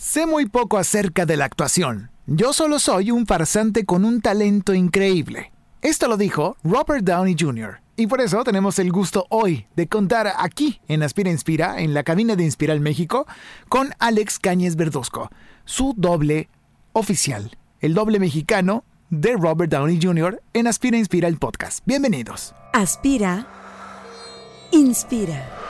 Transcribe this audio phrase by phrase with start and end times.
[0.00, 2.10] Sé muy poco acerca de la actuación.
[2.26, 5.52] Yo solo soy un farsante con un talento increíble.
[5.82, 7.82] Esto lo dijo Robert Downey Jr.
[7.96, 12.02] Y por eso tenemos el gusto hoy de contar aquí en Aspira Inspira, en la
[12.02, 13.26] cabina de Inspiral México,
[13.68, 15.30] con Alex Cáñez Verduzco,
[15.66, 16.48] su doble
[16.94, 20.42] oficial, el doble mexicano de Robert Downey Jr.
[20.54, 21.80] en Aspira Inspira el podcast.
[21.84, 22.54] Bienvenidos.
[22.72, 23.46] Aspira,
[24.72, 25.69] inspira.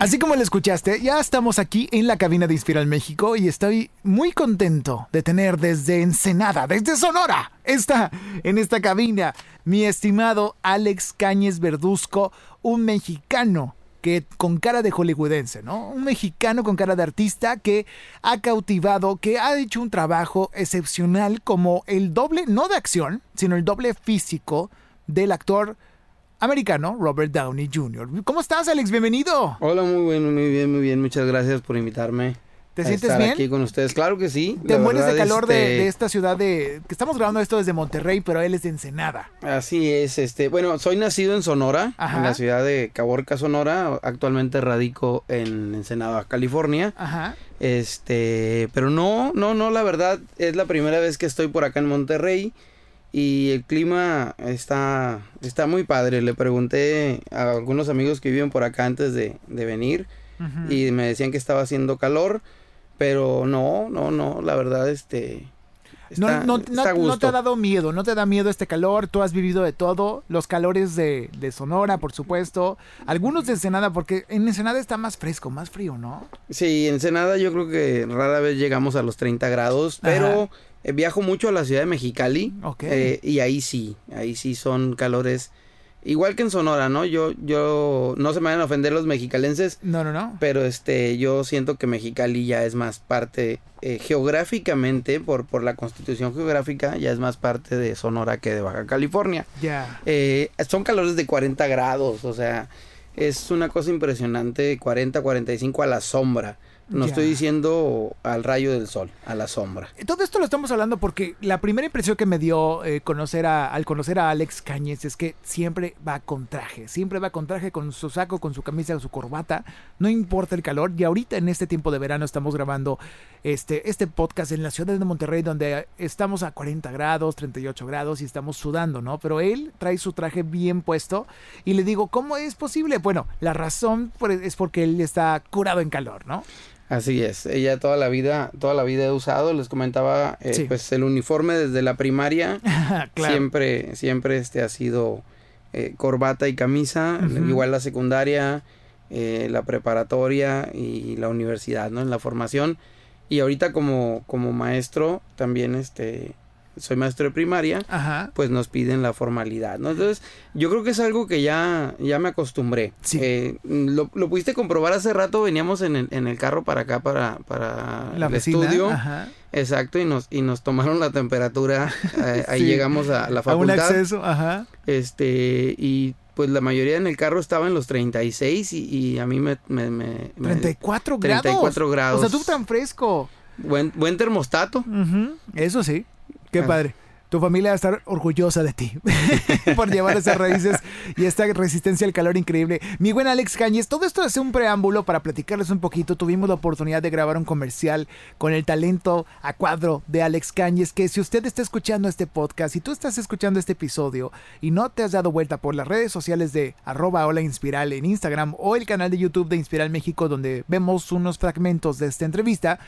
[0.00, 3.90] Así como lo escuchaste, ya estamos aquí en la cabina de Inspiral México y estoy
[4.02, 8.10] muy contento de tener desde Ensenada, desde Sonora, está
[8.42, 9.34] en esta cabina
[9.64, 15.90] mi estimado Alex Cáñez Verduzco, un mexicano que con cara de hollywoodense, ¿no?
[15.90, 17.84] Un mexicano con cara de artista que
[18.22, 23.54] ha cautivado, que ha hecho un trabajo excepcional como el doble, no de acción, sino
[23.54, 24.70] el doble físico
[25.06, 25.76] del actor
[26.40, 28.08] americano Robert Downey Jr.
[28.24, 28.90] ¿Cómo estás, Alex?
[28.90, 29.56] Bienvenido.
[29.60, 31.00] Hola, muy bien, muy bien, muy bien.
[31.00, 32.34] Muchas gracias por invitarme.
[32.74, 33.32] ¿Te sientes estar bien?
[33.32, 33.92] aquí con ustedes.
[33.92, 34.58] Claro que sí.
[34.66, 36.80] Te mueres de calor de, este, de esta ciudad de...
[36.86, 39.28] que estamos grabando esto desde Monterrey, pero él es de Ensenada.
[39.42, 42.18] Así es, este, bueno, soy nacido en Sonora, Ajá.
[42.18, 43.98] en la ciudad de Caborca, Sonora.
[44.02, 46.94] Actualmente radico en Ensenada, California.
[46.96, 47.34] Ajá.
[47.58, 51.80] Este, pero no, no, no, la verdad es la primera vez que estoy por acá
[51.80, 52.54] en Monterrey
[53.12, 56.22] y el clima está, está muy padre.
[56.22, 60.06] Le pregunté a algunos amigos que viven por acá antes de, de venir
[60.38, 60.72] ujú.
[60.72, 62.40] y me decían que estaba haciendo calor,
[62.98, 65.46] pero no, no, no, la verdad, este...
[66.16, 68.66] No, está- no, está no- no te ha dado miedo, no te da miedo este
[68.66, 73.52] calor, tú has vivido de todo, los calores de, de Sonora, por supuesto, algunos de
[73.52, 76.26] Ensenada, porque en Ensenada está más fresco, más frío, ¿no?
[76.48, 80.50] Sí, Ensenada yo creo que rara vez llegamos a los 30 grados, pero
[80.84, 82.84] eh, viajo mucho a la ciudad de Mexicali Ok.
[82.84, 85.50] eh, y ahí sí, ahí sí son calores
[86.02, 87.04] igual que en Sonora, ¿no?
[87.04, 90.34] Yo, yo, no se me van a ofender los mexicalenses, No, no, no.
[90.40, 95.76] pero este, yo siento que Mexicali ya es más parte, eh, geográficamente, por, por la
[95.76, 99.44] constitución geográfica, ya es más parte de Sonora que de Baja California.
[99.60, 100.00] Ya.
[100.06, 102.68] Eh, son calores de 40 grados, o sea,
[103.16, 106.56] es una cosa impresionante, 40, 45 a la sombra.
[106.90, 107.10] No Ya.
[107.10, 109.88] estoy diciendo al rayo del sol, a la sombra.
[110.06, 113.72] Todo esto lo estamos hablando porque la primera impresión que me dio eh, conocer a,
[113.72, 117.70] al conocer a Alex Cáñez es que siempre va con traje, siempre va con traje,
[117.70, 119.64] con su saco, con su camisa, con su corbata,
[120.00, 120.92] no importa el calor.
[120.96, 122.98] Y ahorita en este tiempo de verano estamos grabando
[123.44, 128.20] este, este podcast en la ciudad de Monterrey donde estamos a 40 grados, 38 grados
[128.20, 129.18] y estamos sudando, ¿no?
[129.18, 131.28] Pero él trae su traje bien puesto
[131.64, 132.98] y le digo, ¿cómo es posible?
[132.98, 136.42] Bueno, la razón por- es porque él está curado en calor, ¿no?
[136.90, 140.64] Así es, ella toda la vida, toda la vida he usado, les comentaba, eh, Sí.
[140.64, 142.60] pues el uniforme desde la primaria
[143.14, 143.32] claro.
[143.32, 145.22] siempre, siempre este ha sido
[145.72, 148.62] eh, corbata y camisa, igual la secundaria,
[149.08, 152.00] eh, la preparatoria y la universidad, ¿no?
[152.02, 152.76] En la formación.
[153.28, 156.32] Y ahorita como, como maestro, también este,
[156.80, 158.30] soy maestro de primaria, Ajá.
[158.34, 159.90] pues nos piden la formalidad, ¿no?
[159.90, 160.22] Entonces,
[160.54, 162.92] yo creo que es algo que ya, ya me acostumbré.
[163.02, 163.18] Sí.
[163.22, 167.00] Eh, lo, lo pudiste comprobar hace rato, veníamos en el, en el carro para acá,
[167.00, 168.62] para, para La el vecina.
[168.64, 168.90] estudio.
[168.90, 169.28] Ajá.
[169.52, 171.92] Exacto, y nos, y nos tomaron la temperatura.
[172.24, 172.66] eh, ahí Sí.
[172.66, 173.80] llegamos a la A un facultad.
[173.80, 174.66] acceso, ajá.
[174.86, 179.26] Este, y pues la mayoría en el carro estaba en los 36 y, y a
[179.26, 179.58] mí me...
[179.68, 181.42] me, me- me- 34 grados.
[181.42, 182.18] 34 grados.
[182.18, 183.28] O sea, tú tan fresco.
[183.58, 184.78] buen, buen termostato.
[184.80, 186.06] Ujú, Eso sí.
[186.50, 186.94] Qué padre.
[187.30, 188.92] Tu familia va a estar orgullosa de ti
[189.76, 190.78] por llevar esas raíces
[191.16, 192.80] y esta resistencia al calor increíble.
[192.98, 196.16] Mi buen Alex Cañez, todo esto es un preámbulo para platicarles un poquito.
[196.16, 200.92] Tuvimos la oportunidad de grabar un comercial con el talento a cuadro de Alex Cañez,
[200.92, 204.90] que si usted está escuchando este podcast, si tú estás escuchando este episodio y no
[204.90, 208.74] te has dado vuelta por las redes sociales de arroba hola Inspiral en Instagram o
[208.74, 212.80] el canal de YouTube de Inspiral México donde vemos unos fragmentos de esta entrevista,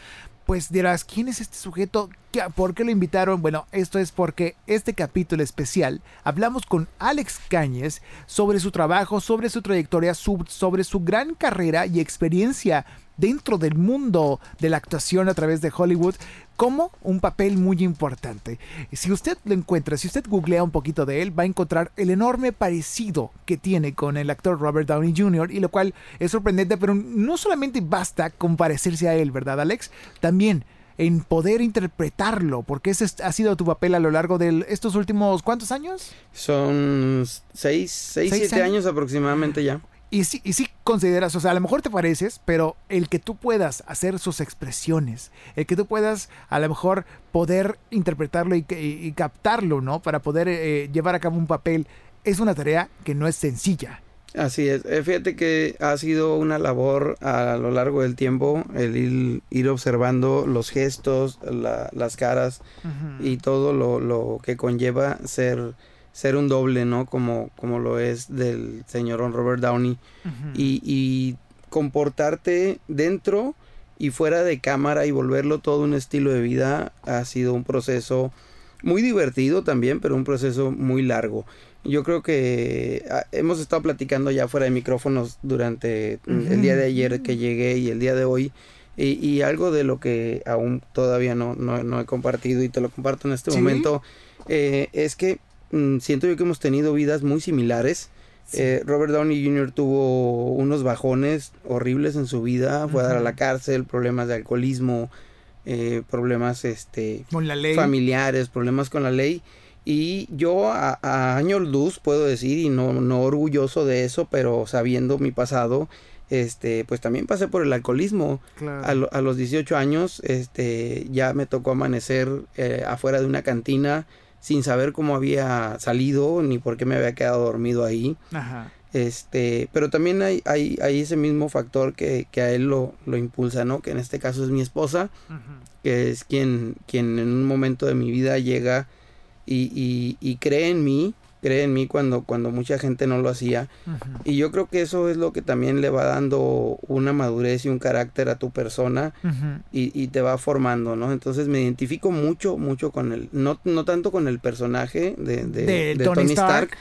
[0.47, 2.11] pues dirás, ¿quién es este sujeto?
[2.33, 3.43] ¿Qué- ¿Por qué lo invitaron?
[3.43, 9.49] Bueno, esto es porque este capítulo especial hablamos con Alex Cáñez sobre su trabajo, sobre
[9.51, 12.85] su trayectoria, sobre su gran carrera y experiencia
[13.17, 16.15] dentro del mundo de la actuación a través de Hollywood
[16.57, 18.59] como un papel muy importante.
[18.93, 22.11] Si usted lo encuentra, si usted googlea un poquito de él, va a encontrar el
[22.11, 26.77] enorme parecido que tiene con el actor Robert Downey Jr., y lo cual es sorprendente,
[26.77, 29.91] pero no solamente basta con parecerse a él, ¿verdad, Alex?
[30.21, 30.65] También
[30.99, 35.43] en poder interpretarlo, porque ese ha sido tu papel a lo largo de estos últimos,
[35.43, 36.13] ¿cuántos años?
[36.33, 37.25] Son
[37.55, 38.87] seis, seis, siete años?
[38.87, 39.81] aproximadamente ya.
[40.13, 43.19] Y sí, y sí consideras, o sea, a lo mejor te pareces, pero el que
[43.19, 49.13] tú puedas hacer sus expresiones, el que tú puedas a lo mejor poder interpretarlo y,
[49.17, 50.03] captarlo, ¿no?
[50.03, 51.87] Para poder eh, llevar a cabo un papel,
[52.25, 54.03] es una tarea que no es sencilla.
[54.35, 54.85] Así es.
[54.85, 60.47] Eh, fíjate que ha sido una labor a lo largo del tiempo el ir, observando
[60.47, 62.61] los gestos, las caras
[63.19, 65.75] y todo lo, lo, que conlleva ser,
[66.13, 67.07] ser un doble, ¿no?
[67.07, 69.99] Como, como lo es del señor Robert Downey.
[70.55, 71.37] y, y
[71.69, 73.55] comportarte dentro
[73.99, 78.33] y fuera de cámara y volverlo todo un estilo de vida ha sido un proceso
[78.83, 81.47] muy divertido también, pero un proceso muy largo.
[81.85, 86.87] Yo creo que ah, hemos estado platicando ya fuera de micrófonos durante el día de
[86.87, 88.53] ayer que llegué y el día de hoy.
[88.95, 93.27] Y, algo de lo que aún todavía no, no, he compartido y te lo comparto
[93.27, 94.03] en este momento
[94.49, 95.39] eh, es que
[95.73, 98.11] mm, siento yo que hemos tenido vidas muy similares.
[98.55, 99.73] Eh, Robert Downey Jr.
[99.73, 104.35] tuvo unos bajones horribles en su vida, fue a dar a la cárcel, problemas de
[104.35, 105.11] alcoholismo,
[105.65, 107.25] eh, problemas este,
[107.75, 109.43] familiares, problemas con la ley.
[109.85, 114.67] Y yo a, a años luz puedo decir, y no, no orgulloso de eso, pero
[114.67, 115.89] sabiendo mi pasado,
[116.33, 118.41] este, pues también pasé por el alcoholismo.
[118.65, 124.07] A, a, los 18 años, este, ya me tocó amanecer eh, afuera de una cantina
[124.43, 128.17] sin saber cómo había salido ni por qué me había quedado dormido ahí.
[128.93, 133.17] Este, pero también hay, hay, hay ese mismo factor que, que, a él lo, lo
[133.17, 133.81] impulsa, ¿no?
[133.81, 135.11] Que en este caso es mi esposa,
[135.85, 138.89] que es quien, quien en un momento de mi vida llega
[139.47, 143.69] y, y, cree en mí, cree en mí cuando, cuando mucha gente no lo hacía.
[144.25, 147.69] Y yo creo que eso es lo que también le va dando una madurez y
[147.69, 149.13] un carácter a tu persona
[149.73, 151.11] y, te va formando, ¿no?
[151.13, 153.29] Entonces me identifico mucho, mucho con él.
[153.33, 156.77] No, no tanto con el personaje de, de, Tony, Stark,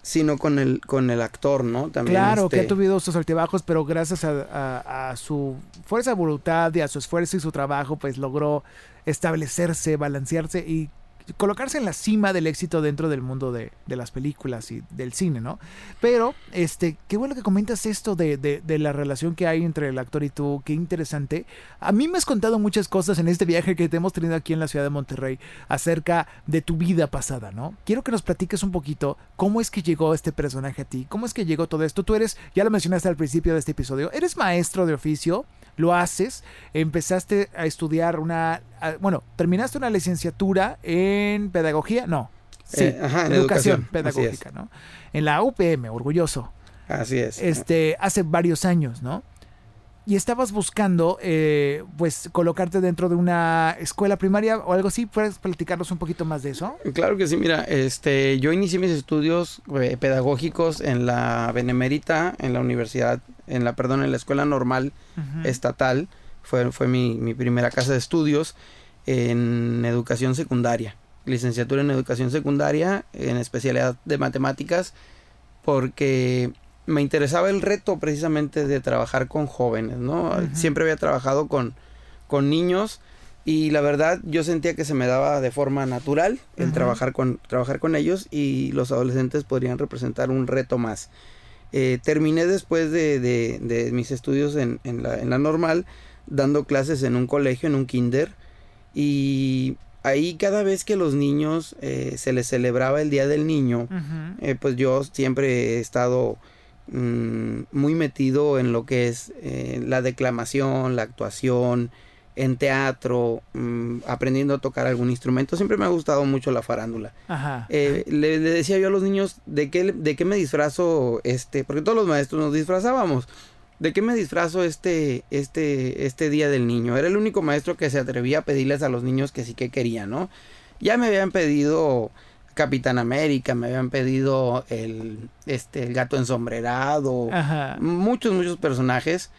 [0.00, 1.90] sino con el, con el actor, ¿no?
[1.90, 6.16] También claro, que ha este tenido sus altibajos, pero gracias a, a, su fuerza de
[6.16, 8.64] voluntad y a su esfuerzo y su trabajo, pues logró
[9.04, 10.88] establecerse, balancearse y
[11.36, 15.40] colocarse en la cima del éxito dentro del mundo de, las películas y del cine,
[15.40, 15.58] ¿no?
[16.00, 19.98] Pero, este, qué bueno que comentas esto de, de, la relación que hay entre el
[19.98, 21.46] actor y tú, qué interesante.
[21.80, 24.52] A mí me has contado muchas cosas en este viaje que te hemos tenido aquí
[24.52, 25.38] en la ciudad de Monterrey
[25.68, 27.74] acerca de tu vida pasada, ¿no?
[27.84, 31.26] Quiero que nos platiques un poquito cómo es que llegó este personaje a ti, cómo
[31.26, 32.02] es que llegó todo esto.
[32.02, 35.46] Tú eres, ya lo mencionaste al principio de este episodio, eres maestro de oficio,
[35.76, 36.42] lo haces,
[36.72, 38.62] empezaste a estudiar una,
[39.00, 42.30] bueno, terminaste una licenciatura en pedagogía, no.
[42.64, 44.68] Sí, eh, en educación, pedagógica, ¿no?
[45.12, 46.52] En la UPM, orgulloso.
[46.88, 47.40] Así es.
[47.40, 49.22] Este, hace varios años, ¿no?
[50.06, 55.04] Y estabas buscando, eh, pues, colocarte dentro de una escuela primaria o algo así.
[55.04, 56.76] ¿Puedes platicarnos un poquito más de eso?
[56.94, 62.52] Claro que sí, mira, este, yo inicié mis estudios eh, pedagógicos en la Benemérita, en
[62.52, 64.92] la universidad, en la, perdón, en la escuela normal
[65.42, 66.06] estatal.
[66.42, 68.54] Fue, fue mi, mi primera casa de estudios
[69.06, 70.94] en educación secundaria.
[71.24, 74.94] Licenciatura en educación secundaria, en especialidad de matemáticas,
[75.64, 76.52] porque
[76.86, 80.32] me interesaba el reto precisamente de trabajar con jóvenes, ¿no?
[80.54, 81.74] Siempre había trabajado con,
[82.26, 83.00] con niños
[83.44, 87.38] y la verdad yo sentía que se me daba de forma natural el trabajar, con,
[87.48, 91.10] trabajar con ellos y los adolescentes podrían representar un reto más.
[91.72, 95.84] Eh, terminé después de, de, mis estudios en, en, la, en, la, normal
[96.26, 98.32] dando clases en un colegio, en un kinder
[98.94, 103.88] y ahí cada vez que los niños eh, se les celebraba el Día del Niño,
[104.40, 106.38] eh, pues yo siempre he estado
[106.88, 111.90] Mm, muy metido en lo que es eh, la declamación, la actuación,
[112.36, 115.56] en teatro, mm, aprendiendo a tocar algún instrumento.
[115.56, 117.12] Siempre me ha gustado mucho la farándula.
[117.70, 121.82] Eh, le, decía yo a los niños de qué, de qué me disfrazo, este, porque
[121.82, 123.26] todos los maestros nos disfrazábamos.
[123.78, 126.96] ¿De qué me disfrazo este, este, este día del niño?
[126.96, 129.70] Era el único maestro que se atrevía a pedirles a los niños que sí que
[129.70, 130.30] querían, ¿no?
[130.80, 132.10] Ya me habían pedido
[132.56, 137.28] Capitán América, me habían pedido el, este, el gato ensombrerado,
[137.80, 139.30] muchos, muchos personajes.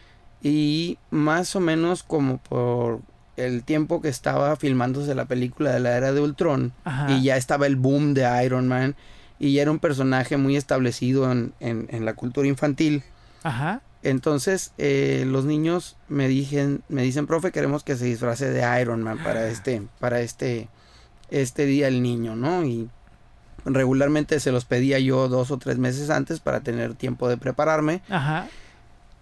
[0.44, 3.02] Y más o menos como por
[3.36, 6.74] el tiempo que estaba filmándose la película de la era de Ultron
[7.10, 8.96] y ya estaba el boom de Iron Man
[9.40, 13.04] y ya era un personaje muy establecido en, en, la cultura infantil.
[14.04, 19.02] Entonces, eh, los niños me, dicen, me dicen, profe, queremos que se disfrace de Iron
[19.02, 20.70] Man para este, para este,
[21.32, 22.64] este día el niño, ¿no?
[22.64, 22.90] Y
[23.74, 28.02] regularmente se los pedía yo dos o tres meses antes para tener tiempo de prepararme.
[28.10, 28.48] Ajá.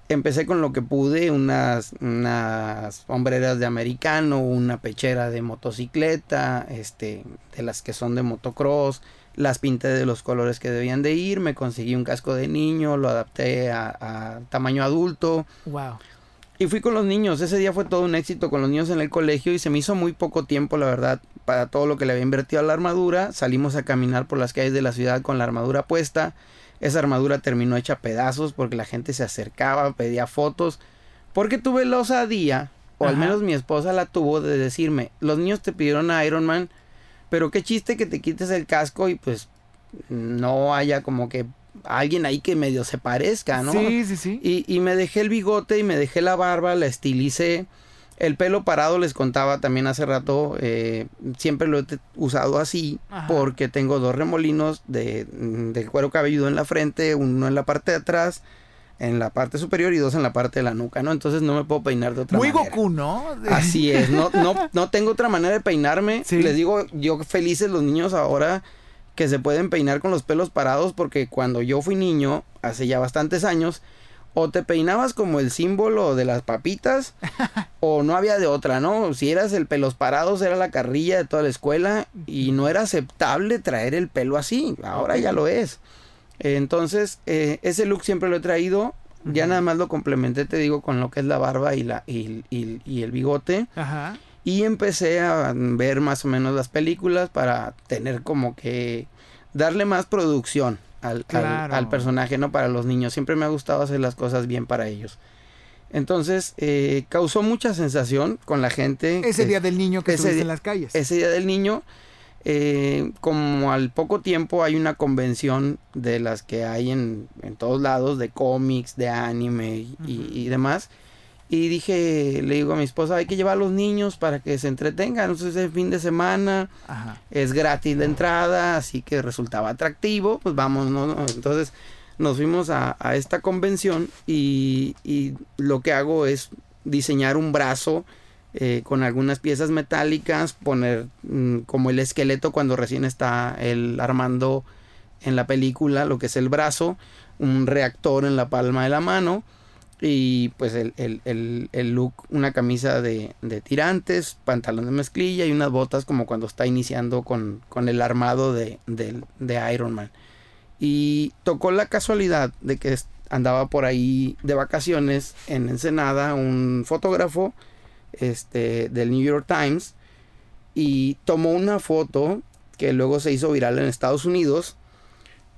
[0.07, 7.23] Empecé con lo que pude, unas, unas hombreras de americano, una pechera de motocicleta, este,
[7.55, 9.01] de las que son de motocross,
[9.35, 12.97] las pinté de los colores que debían de ir, me conseguí un casco de niño,
[12.97, 15.47] lo adapté a, a tamaño adulto.
[15.65, 15.97] Wow.
[16.59, 19.01] Y fui con los niños, ese día fue todo un éxito con los niños en
[19.01, 22.05] el colegio y se me hizo muy poco tiempo, la verdad, para todo lo que
[22.05, 23.31] le había invertido a la armadura.
[23.31, 26.33] Salimos a caminar por las calles de la ciudad con la armadura puesta.
[26.81, 30.79] Esa armadura terminó hecha pedazos porque la gente se acercaba, pedía fotos.
[31.33, 35.61] Porque tuve la osadía, o al menos mi esposa la tuvo, de decirme, los niños
[35.61, 36.69] te pidieron a Iron Man,
[37.29, 39.49] pero qué chiste que te quites el casco y pues
[40.09, 41.45] no haya como que
[41.83, 43.73] alguien ahí que medio se parezca, ¿no?
[43.73, 44.39] Sí, sí, sí.
[44.41, 47.65] Y, y me dejé el bigote y me dejé la barba, la estilicé.
[48.17, 51.07] El pelo parado les contaba también hace rato, eh,
[51.37, 53.27] siempre lo he usado así Ajá.
[53.27, 57.91] porque tengo dos remolinos de, de cuero cabelludo en la frente, uno en la parte
[57.91, 58.41] de atrás,
[58.99, 61.11] en la parte superior y dos en la parte de la nuca, ¿no?
[61.11, 62.69] Entonces no me puedo peinar de otra Muy manera.
[62.69, 63.25] Goku, ¿no?
[63.49, 66.23] Así es, no, no, no tengo otra manera de peinarme.
[66.25, 66.41] Sí.
[66.41, 68.63] Les digo, yo felices los niños ahora
[69.15, 72.99] que se pueden peinar con los pelos parados porque cuando yo fui niño, hace ya
[72.99, 73.81] bastantes años,
[74.35, 77.15] o te peinabas como el símbolo de las papitas
[77.79, 79.13] o no había de otra, ¿no?
[79.15, 82.81] Si eras el pelos parados era la carrilla de toda la escuela y no era
[82.81, 85.79] aceptable traer el pelo así, ahora ya lo es.
[86.39, 90.81] Entonces, eh, ese look siempre lo he traído, ya nada más lo complementé, te digo,
[90.81, 93.67] con lo que es la barba y, la, y, y- y el bigote.
[93.75, 94.17] Ajá.
[94.43, 99.07] Y empecé a ver más o menos las películas para tener como que
[99.53, 100.77] darle más producción
[101.09, 101.73] al, al- Claro.
[101.75, 102.51] al personaje, ¿no?
[102.51, 103.13] Para los niños.
[103.13, 105.17] Siempre me ha gustado hacer las cosas bien para ellos.
[105.91, 109.21] Entonces, eh, causó mucha sensación con la gente.
[109.27, 110.93] Ese Eh, día del niño que estuviste en las calles.
[110.95, 111.83] ese día del niño,
[112.43, 117.81] eh, como al poco tiempo hay una convención de las que hay en, en todos
[117.81, 120.89] lados, de cómics, de anime y demás.
[121.47, 124.57] Y dije, le digo a mi esposa, hay que llevar a los niños para que
[124.57, 125.29] se entretengan.
[125.29, 127.21] Entonces, el fin de semana Ajá.
[127.29, 131.05] es gratis la entrada, así que resultaba atractivo, pues vamos, ¿no?
[131.05, 131.25] ¿no?
[131.27, 131.71] Entonces
[132.17, 136.49] nos fuimos a, a esta convención y, y lo que hago es
[136.83, 138.05] diseñar un brazo
[138.53, 144.63] eh, con algunas piezas metálicas, poner mm, como el esqueleto cuando recién está el armando
[145.21, 146.97] en la película, lo que es el brazo,
[147.37, 149.43] un reactor en la palma de la mano
[150.01, 155.45] y pues el, el- el- el look, una camisa de, de tirantes, pantalón de mezclilla
[155.45, 160.11] y unas botas como cuando está iniciando con, con el armado de, de Iron Man.
[160.79, 162.97] Y tocó la casualidad de que
[163.29, 167.53] andaba por ahí de vacaciones en Ensenada un fotógrafo
[168.13, 169.95] este, del New York Times
[170.73, 172.41] y tomó una foto
[172.77, 174.75] que luego se hizo viral en Estados Unidos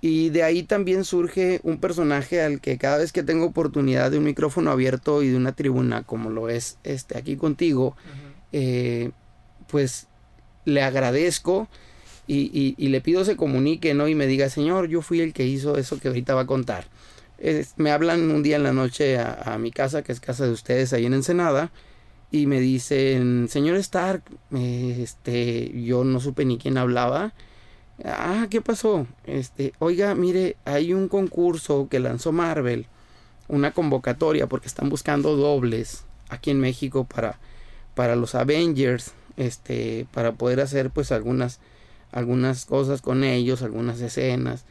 [0.02, 4.18] y de ahí también surge un personaje al que cada vez que tengo oportunidad de
[4.20, 7.96] un micrófono abierto y de una tribuna como lo es este aquí contigo,
[8.52, 9.12] eh,
[9.68, 10.08] pues
[10.66, 11.68] le agradezco
[12.28, 14.08] y, y- y le pido se comunique, ¿no?
[14.08, 16.86] Y me diga, señor, yo fui el que hizo eso que ahorita va a contar.
[17.40, 20.46] Es- me hablan un día en la noche a, a mi casa, que es casa
[20.46, 21.72] de ustedes ahí en Ensenada,
[22.32, 27.34] y me dicen, señor Stark, este, yo no supe ni quién hablaba.
[28.04, 29.08] Ah, ¿qué pasó?
[29.26, 32.86] Este, oiga, mire, hay un concurso que lanzó Marvel,
[33.48, 37.40] una convocatoria porque están buscando dobles aquí en México para,
[37.96, 41.60] para los Avengers, este, para poder hacer pues algunas,
[42.12, 44.66] algunas cosas con ellos, algunas escenas.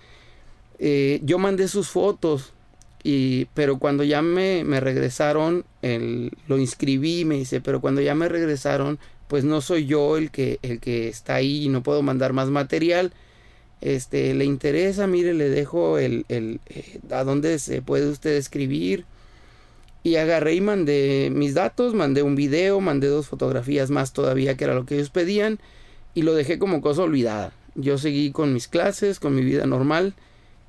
[0.78, 2.52] Eh, yo mandé sus fotos,
[3.02, 8.14] y, pero cuando ya me, me regresaron, el, lo inscribí, me dice, pero cuando ya
[8.14, 12.02] me regresaron, pues no soy yo el que, el que está ahí y no puedo
[12.02, 13.12] mandar más material.
[13.80, 19.04] Este, le interesa, mire, le dejo el, el eh, a dónde se puede usted escribir.
[20.02, 24.64] Y agarré y mandé mis datos, mandé un video, mandé dos fotografías más todavía, que
[24.64, 25.59] era lo que ellos pedían,
[26.14, 27.52] y lo dejé como cosa olvidada.
[27.75, 30.14] Yo seguí con mis clases, con mi vida normal,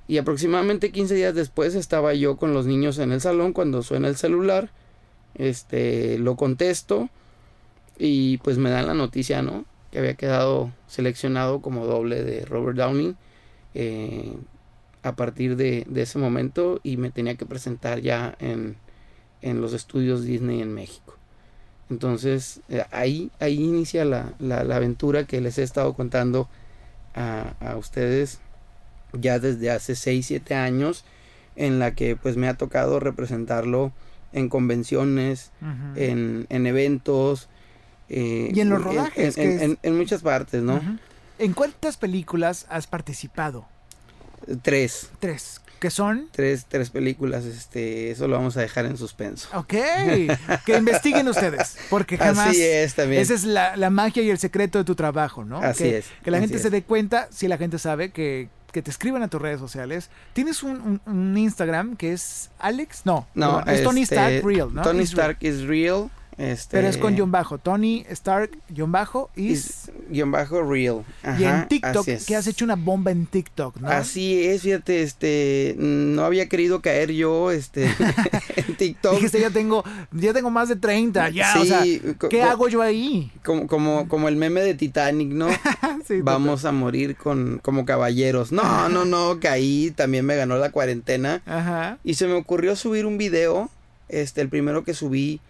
[0.07, 4.07] y aproximadamente 15 días después estaba yo con los niños en el salón cuando suena
[4.07, 4.71] el celular,
[5.35, 7.09] este, lo contesto,
[7.99, 9.65] y pues me dan la noticia, ¿no?
[9.91, 13.15] Que había quedado seleccionado como doble de Robert Downey
[13.73, 14.33] eh,
[15.03, 18.75] a partir de, de ese momento y me tenía que presentar ya en,
[19.41, 21.15] en los estudios Disney en México.
[21.89, 26.49] Entonces eh, ahí, ahí inicia la, la- la aventura que les he estado contando
[27.15, 28.39] a, a ustedes
[29.13, 31.05] ya desde hace 6, 7 años.
[31.55, 33.91] en la que pues me ha tocado representarlo
[34.33, 35.51] en convenciones,
[35.95, 37.47] en, en eventos.
[38.09, 40.81] Eh, Y en los rodajes, que es- en- en muchas partes, ¿no?
[41.39, 43.65] ¿En cuántas películas has participado?
[44.61, 45.61] Tres, Tres.
[45.79, 46.27] ¿Qué son?
[46.31, 49.47] tres, tres películas, este, eso lo vamos a dejar en suspenso.
[49.53, 49.73] Ok.
[50.65, 51.77] Que investiguen ustedes.
[51.91, 52.47] Porque jamás.
[52.49, 53.21] Así es también.
[53.21, 55.59] Esa es la, la magia y el secreto de tu trabajo, ¿no?
[55.59, 56.63] Así que, es, Que la así gente es.
[56.63, 60.09] se dé cuenta, si la gente sabe, que, que te escriban a tus redes sociales.
[60.33, 63.01] Tienes un, un- un Instagram que es Alex.
[63.05, 64.81] No, No, perdón, es Tony este, Stark Real, ¿no?
[64.81, 65.29] Tony Is real.
[65.31, 66.09] Stark is real.
[66.37, 67.57] Este, Pero es con guion bajo.
[67.57, 69.91] Tony Stark guion bajo is.
[70.09, 71.03] guion bajo real.
[71.39, 72.25] y en TikTok, es.
[72.27, 73.89] que has hecho una bomba en TikTok, ¿no?
[73.89, 77.85] Así es, fíjate, este, no había querido caer yo, este,
[78.55, 79.15] en TikTok.
[79.15, 82.83] Dijiste, ya tengo, ya tengo más de 30, ya, o sea, Sí, ¿qué hago yo
[82.83, 83.31] ahí?
[83.43, 85.47] Como, como, como el meme de Titanic, ¿no?
[86.07, 88.51] Sí, Vamos a morir con, como caballeros.
[88.51, 91.41] No, no, no, caí, también me ganó la cuarentena.
[91.45, 91.97] Ajá.
[92.03, 93.69] Y se me ocurrió subir un video,
[94.07, 95.41] este, el primero que subí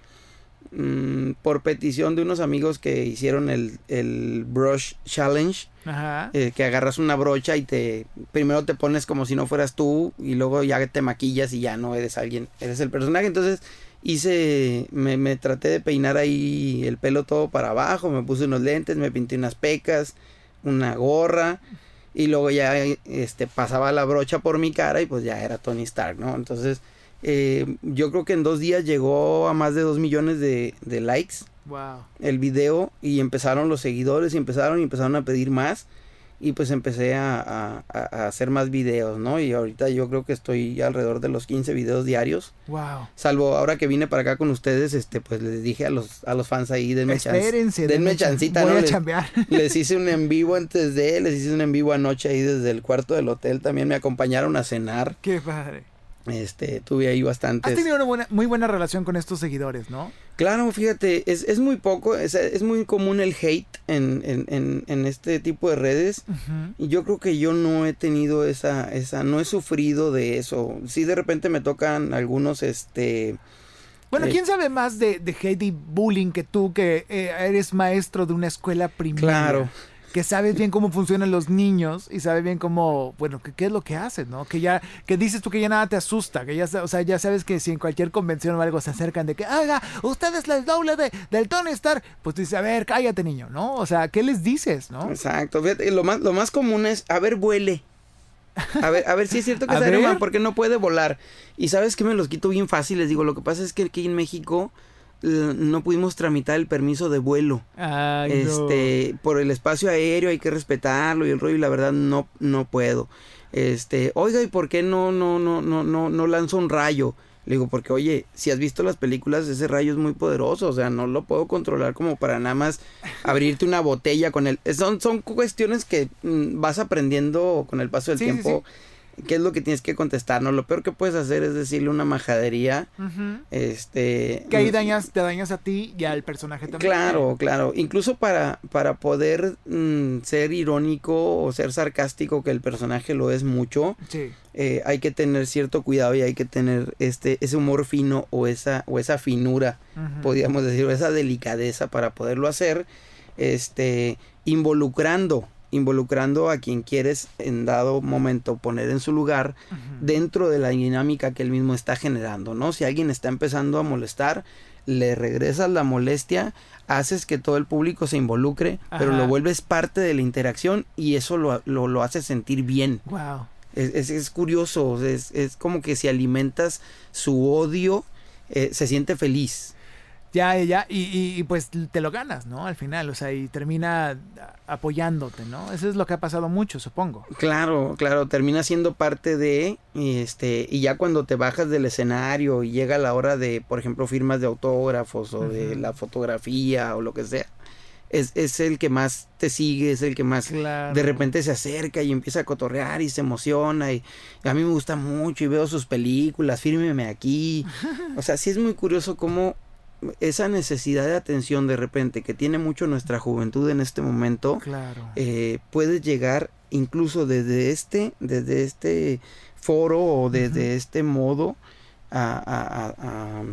[0.71, 6.29] mm, por petición de unos amigos que hicieron el, el Brush Challenge, Ajá.
[6.33, 10.13] eh, que agarras una brocha y te, primero te pones como si no fueras tú
[10.17, 13.27] y luego ya te maquillas y ya no eres alguien, eres el personaje.
[13.27, 13.62] Entonces
[14.03, 18.62] hice, me, me traté de peinar ahí el pelo todo para abajo, me puse unos
[18.62, 20.15] lentes, me pinté unas pecas,
[20.63, 21.59] una gorra.
[22.13, 25.83] Y luego ya este, pasaba la brocha por mi cara y pues ya era Tony
[25.83, 26.33] Stark, ¿no?
[26.36, 26.81] Entonces,
[27.29, 31.01] eh, yo creo que en dos días llegó a más de dos millones de, de
[31.01, 31.98] likes Wow.
[32.22, 35.86] el video y empezaron los seguidores y empezaron y empezaron a pedir más
[36.39, 39.39] y pues empecé a, a- a- a hacer más videos, ¿no?
[39.41, 43.10] Y ahorita yo creo que estoy alrededor de los 15 videos diarios, Wow.
[43.15, 46.36] salvo ahora que vine para acá con ustedes, este pues les dije a los a
[46.36, 47.38] los fans ahí denme chance.
[47.39, 47.88] Espérense.
[47.88, 48.77] denme chan- chancita, Voy ¿no?
[48.77, 49.25] a Les- chambear.
[49.50, 52.72] Les hice un en vivo antes de, les hice un en vivo anoche ahí desde
[52.72, 55.17] el cuarto del hotel, también me acompañaron a cenar.
[55.22, 55.84] Qué padre.
[56.27, 60.12] Este, tuve ahí Has bastantes tenido una buena, muy buena relación con estos seguidores, ¿no?
[60.36, 64.84] Claro, fíjate, es, es muy poco, es, es muy común el hate en, en, en,
[64.88, 66.24] en este tipo de redes.
[66.27, 66.74] Ujú.
[66.77, 70.79] Y yo creo que yo no he tenido esa, esa, no he sufrido de eso.
[70.86, 73.38] Sí, de repente me tocan algunos, este,
[74.12, 77.74] Bueno, Eh, ¿quién sabe más de, de hate y bullying que tú, que eh, eres
[77.74, 79.27] maestro de una escuela primaria?
[79.27, 79.69] claro,
[80.14, 83.82] Que sabes bien cómo funcionan los niños y sabes bien cómo, bueno, qué es lo
[83.82, 84.46] que hacen, ¿no?
[84.46, 87.20] Que ya, que dices tú que ya nada te asusta, que ya, o sea, ya
[87.20, 90.48] sabes que si en cualquier convención o algo se acercan de que, haga, usted es
[90.48, 93.76] el doble de, del Tony Stark, pues tú dices, a ver, cállate niño, ¿no?
[93.76, 95.10] O sea, ¿qué les dices, no?
[95.10, 95.62] exacto.
[95.62, 97.84] Fíjate, lo más, lo más común es, a ver, vuele.
[98.82, 100.17] A ver, a ver si es cierto que ver.
[100.17, 101.20] porque no puede volar.
[101.58, 102.98] Y sabes que me los quito bien fácil.
[102.98, 104.72] Les digo, lo que pasa es que aquí en México
[105.21, 107.62] no pudimos tramitar el permiso de vuelo.
[107.75, 108.69] Ay, no.
[108.69, 112.27] este por el espacio aéreo hay que respetarlo y el rollo y la verdad no
[112.39, 113.08] no puedo
[113.51, 117.53] este oiga y por qué no no no no no no lanzo un rayo le
[117.53, 120.89] digo porque oye si has visto las películas ese rayo es muy poderoso o sea
[120.89, 122.82] no lo puedo controlar como para nada más
[123.23, 128.12] abrirte una botella con él son son cuestiones que mm, vas aprendiendo con el paso
[128.12, 128.63] del Sí, sí, tiempo
[129.25, 131.89] qué es lo que tienes que contestar no lo peor que puedes hacer es decirle
[131.89, 132.88] una majadería
[133.51, 136.91] este Que ahí dañas, te dañas a ti y al personaje también.
[136.91, 137.71] Claro, claro.
[137.75, 143.43] Incluso para, para poder mm, ser irónico o ser sarcástico, que el personaje lo es
[143.43, 144.32] mucho, Sí.
[144.53, 148.47] eh, hay que tener cierto cuidado y hay que tener este, ese humor fino o
[148.47, 149.80] esa, o esa finura,
[150.21, 152.86] podríamos decir, o esa delicadeza para poderlo hacer,
[153.38, 159.56] este, involucrando, involucrando a quien quieres en dado momento poner en su lugar
[160.01, 162.71] dentro de la dinámica que él mismo está generando, ¿no?
[162.73, 164.45] Si alguien está empezando a molestar,
[164.86, 166.53] le regresas la molestia,
[166.88, 171.15] haces que todo el público se involucre, pero lo vuelves parte de la interacción y
[171.15, 173.01] eso lo, lo, lo hace sentir bien.
[173.06, 173.47] Wow.
[173.75, 178.06] Es, es, es curioso, es, es como que si alimentas su odio,
[178.49, 179.75] eh, se siente feliz.
[180.34, 182.68] Ya, ya, y, y, y, pues te lo ganas, ¿no?
[182.68, 184.20] Al final, o sea, y termina
[184.68, 185.72] apoyándote, ¿no?
[185.72, 187.26] Eso es lo que ha pasado mucho, supongo.
[187.38, 192.63] Claro, claro, termina siendo parte de, y este, y ya cuando te bajas del escenario
[192.63, 197.02] y llega la hora de, por ejemplo, firmas de autógrafos o de la fotografía o
[197.02, 197.46] lo que sea,
[198.10, 200.94] es, es el que más te sigue, es el que más Claro.
[200.94, 204.04] de repente se acerca y empieza a cotorrear y se emociona y,
[204.44, 207.66] y a mí me gusta mucho y veo sus películas, fírmeme aquí.
[208.18, 209.56] O sea, sí es muy curioso cómo
[210.19, 215.10] esa necesidad de atención de repente que tiene mucho nuestra juventud en este momento, Claro.
[215.15, 219.19] eh, puedes llegar incluso desde este, desde este
[219.55, 221.55] foro o desde este modo
[222.12, 223.43] a, a, a- a-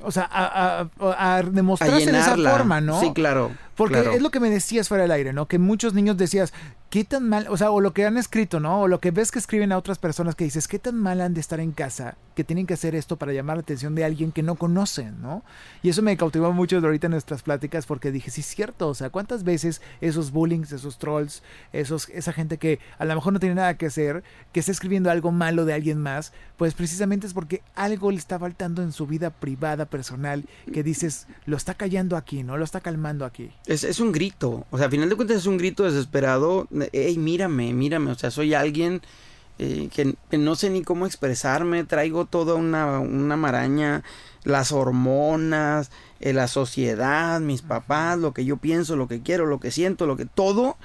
[0.00, 3.00] o sea, a, demostrarse de esa forma, ¿no?
[3.00, 3.50] Sí, claro.
[3.78, 4.10] Porque claro.
[4.10, 5.46] es lo que me decías fuera del aire, ¿no?
[5.46, 6.52] Que muchos niños decías,
[6.90, 8.82] qué tan mal, o sea, o lo que han escrito, ¿no?
[8.82, 11.34] O lo que ves que escriben a otras personas que dices, qué tan mal han
[11.34, 14.32] de estar en casa, que tienen que hacer esto para llamar la atención de alguien
[14.32, 15.44] que no conocen, ¿no?
[15.82, 18.88] Y eso me cautivó mucho de ahorita en nuestras pláticas porque dije, sí es cierto,
[18.88, 23.32] o sea, ¿cuántas veces esos bullings, esos trolls, esos, esa gente que a lo mejor
[23.32, 27.26] no tiene nada que hacer, que está escribiendo algo malo de alguien más, pues precisamente
[27.26, 31.74] es porque algo le está faltando en su vida privada, personal, que dices, lo está
[31.74, 32.56] callando aquí, ¿no?
[32.56, 33.52] Lo está calmando aquí.
[33.68, 37.18] Es, es un grito, o sea, al final de cuentas es un grito desesperado hey,
[37.18, 39.02] mírame, mírame, o sea, soy alguien
[39.58, 44.04] eh, que, no sé ni cómo expresarme, traigo toda una, una maraña,
[44.44, 49.60] las hormonas, eh, la sociedad, mis papás, lo que yo pienso, lo que quiero, lo
[49.60, 50.76] que siento, lo que todo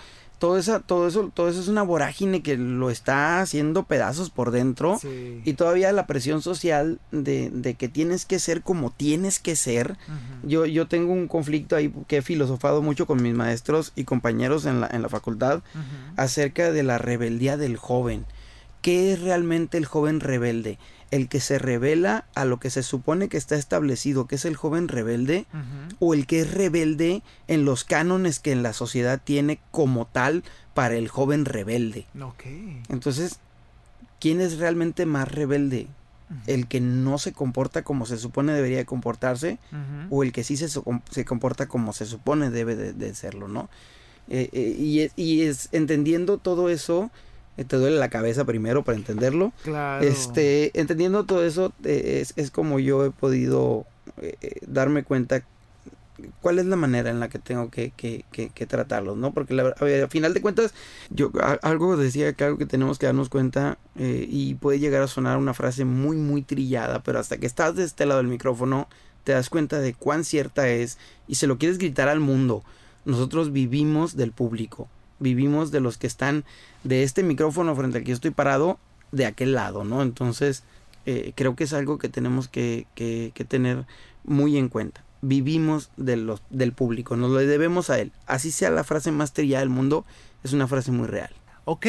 [0.44, 4.52] todo, esa, todo, eso, todo eso es una vorágine que lo está haciendo pedazos por
[4.52, 5.00] dentro.
[5.46, 9.96] Y todavía la presión social de, que tienes que ser como tienes que ser.
[10.44, 14.66] yo, yo tengo un conflicto ahí que he filosofado mucho con mis maestros y compañeros
[14.66, 15.64] en la, en la facultad
[16.18, 18.26] acerca de la rebeldía del joven.
[18.82, 20.78] ¿Qué es realmente el joven rebelde?
[21.14, 24.56] El que se revela a lo que se supone que está establecido, que es el
[24.56, 25.46] joven rebelde,
[26.00, 30.44] o el que es rebelde en los cánones que en la sociedad tiene como tal
[30.74, 32.08] para el joven rebelde.
[32.90, 33.38] Entonces,
[34.20, 35.88] ¿quién es realmente más rebelde?
[36.48, 39.60] ¿El que no se comporta como se supone debería de comportarse?
[40.10, 43.70] ¿O el que sí se, se comporta como se supone debe de, serlo, no?
[44.30, 47.12] Eh, eh, y, y es entendiendo todo eso,
[47.56, 49.54] te duele la cabeza primero para entenderlo.
[49.64, 50.04] Claro.
[50.04, 53.86] Este, entendiendo todo eso, eh, es, como yo he podido
[54.22, 55.44] eh, darme cuenta
[56.42, 59.34] cuál es la manera en la que tengo que, que, que, tratarlos, ¿no?
[59.34, 60.74] Porque la, a, final de cuentas,
[61.10, 65.38] yo algo decía que algo que tenemos que darnos cuenta y puede llegar a sonar
[65.38, 68.88] una frase muy, muy trillada, pero hasta que estás de este lado del micrófono,
[69.24, 72.64] te das cuenta de cuán cierta es y se lo quieres gritar al mundo.
[73.06, 74.88] Nosotros vivimos del público
[75.24, 76.44] vivimos de los que están
[76.84, 78.78] de este micrófono frente al que yo estoy parado,
[79.12, 80.02] de aquel lado, ¿no?
[80.02, 80.64] Entonces,
[81.06, 83.86] eh, creo que es algo que tenemos que, que, que, tener
[84.24, 85.04] muy en cuenta.
[85.22, 88.12] Vivimos de los, del público, nos lo debemos a él.
[88.26, 90.06] Así sea la frase más trillada del mundo,
[90.44, 91.30] es una frase muy real.
[91.66, 91.88] Ok,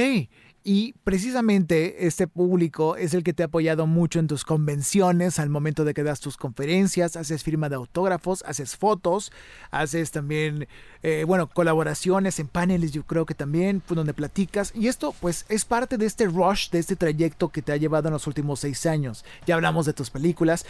[0.66, 5.50] y precisamente este público es el que te ha apoyado mucho en tus convenciones al
[5.50, 9.30] momento de que das tus conferencias, haces firma de autógrafos, haces fotos,
[9.70, 10.66] haces también,
[11.02, 14.72] eh, bueno, colaboraciones en paneles, yo creo que también, pues, donde platicas.
[14.74, 18.08] Y esto pues es parte de este rush, de este trayecto que te ha llevado
[18.08, 19.22] en los últimos seis años.
[19.46, 20.64] Ya hablamos de tus películas,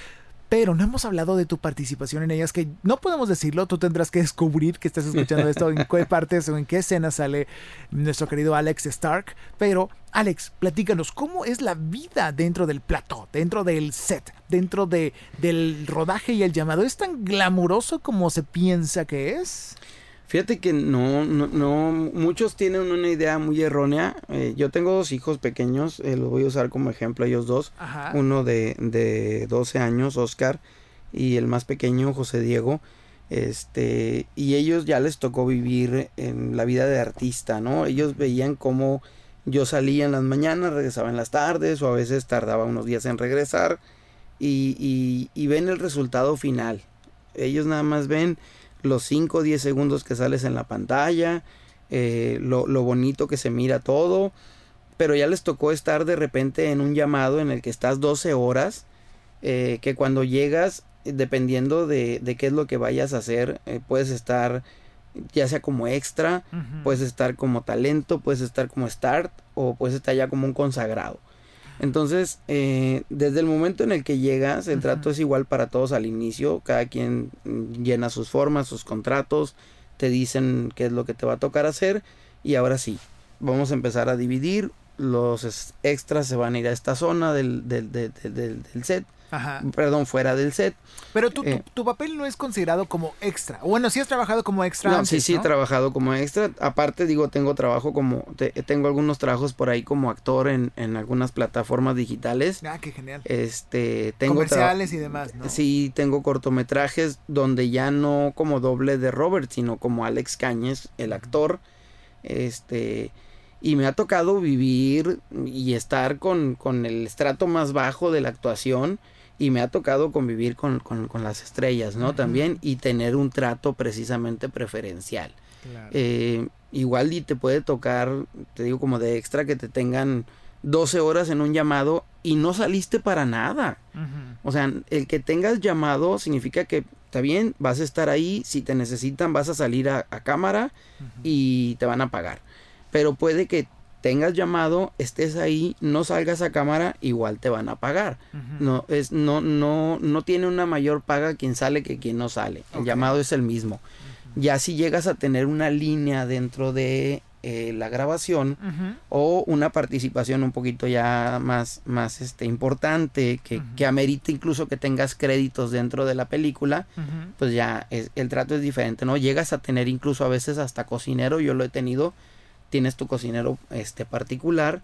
[0.49, 4.11] pero no hemos hablado de tu participación en ellas, que no podemos decirlo, tú tendrás
[4.11, 7.47] que descubrir que estás escuchando esto, en qué partes o en qué escena sale
[7.91, 9.35] nuestro querido Alex Stark.
[9.59, 15.13] Pero, Alex, platícanos, ¿cómo es la vida dentro del plató, dentro del set, dentro de,
[15.39, 16.83] del rodaje y el llamado?
[16.83, 19.77] ¿Es tan glamuroso como se piensa que es?
[20.35, 24.17] Fíjate que no, no, no, muchos tienen una idea muy errónea.
[24.29, 27.73] Eh, yo tengo dos hijos pequeños, eh, los voy a usar como ejemplo, ellos dos.
[28.15, 30.59] Uno de, de 12 años, Oscar,
[31.13, 32.81] y el más pequeño, José Diego.
[33.31, 37.87] Este, y ellos ya les tocó vivir en la vida de artista, ¿no?
[37.87, 39.05] Ellos veían cómo
[39.45, 43.07] yo salía en las mañanas, regresaba en las tardes, o a veces tardaba unos días
[43.07, 43.79] en regresar,
[44.41, 46.83] y, y, y ven el resultado final.
[47.35, 48.37] Ellos nada más ven
[48.85, 51.43] los 5 o 10 segundos que sales en la pantalla,
[51.91, 54.33] eh, lo, bonito que se mira todo,
[54.97, 58.35] pero ya les tocó estar de repente en un llamado en el que estás 12
[58.35, 58.87] horas,
[59.43, 64.11] eh, que cuando llegas, dependiendo de, qué es lo que vayas a hacer, eh, puedes
[64.11, 64.63] estar
[65.33, 66.43] ya sea como extra,
[66.83, 71.21] puedes estar como talento, puedes estar como start o puedes estar ya como un consagrado.
[71.81, 75.93] Entonces, eh, desde el momento en el que llegas, el trato es igual para todos
[75.93, 79.55] al inicio, cada quien llena sus formas, sus contratos,
[79.97, 82.03] te dicen qué es lo que te va a tocar hacer
[82.43, 82.99] y ahora sí,
[83.41, 87.69] vamos a empezar a dividir, los extras se van a ir a esta zona del,
[87.69, 89.05] del, del, del set
[89.75, 90.75] Perdón, fuera del set.
[91.13, 93.59] Pero tu, eh, tu, papel no es considerado como extra.
[93.63, 94.91] Bueno, sí has trabajado como extra.
[94.91, 96.51] No, sí, sí, he trabajado como extra.
[96.61, 98.25] Aparte, digo, tengo trabajo como.
[98.67, 102.63] tengo algunos trabajos por ahí como actor en, en, algunas plataformas digitales.
[102.65, 103.23] Ah, qué genial.
[103.25, 104.35] Este, tengo.
[104.35, 105.49] Comerciales y demás, ¿no?
[105.49, 111.13] Sí, tengo cortometrajes donde ya no como doble de Robert, sino como Alex Cañes, el
[111.13, 111.61] actor.
[112.23, 113.13] Este
[113.65, 118.29] y me ha tocado vivir y estar con, con, el estrato más bajo de la
[118.29, 118.99] actuación
[119.39, 120.83] y me ha tocado convivir con,
[121.23, 122.15] las estrellas, ¿no?
[122.15, 125.33] También y tener un trato precisamente preferencial.
[125.93, 128.13] Eh, igual y te puede tocar,
[128.53, 130.27] te digo como de extra, que te tengan
[130.63, 133.79] 12 horas en un llamado y no saliste para nada.
[134.43, 138.61] O sea, el que tengas llamado significa que está bien, vas a estar ahí, si
[138.61, 140.73] te necesitan vas a salir a, cámara
[141.23, 142.43] y te van a pagar.
[142.95, 143.67] Pero puede que
[144.03, 148.19] tengas llamado, estés ahí, no salgas a cámara, igual te van a pagar.
[148.61, 152.63] No es no no no tiene una mayor paga quien sale que quien no sale.
[152.73, 153.81] El llamado es el mismo.
[154.37, 158.57] Ya si llegas a tener una línea dentro de eh, la grabación
[159.09, 164.77] o una participación un poquito ya más, más este, importante, que, que, amerite incluso que
[164.77, 166.87] tengas créditos dentro de la película,
[167.41, 169.17] pues ya el trato es diferente, ¿no?
[169.17, 172.15] Llegas a tener incluso a veces hasta cocinero, yo lo he tenido
[172.75, 174.83] tienes tu cocinero este particular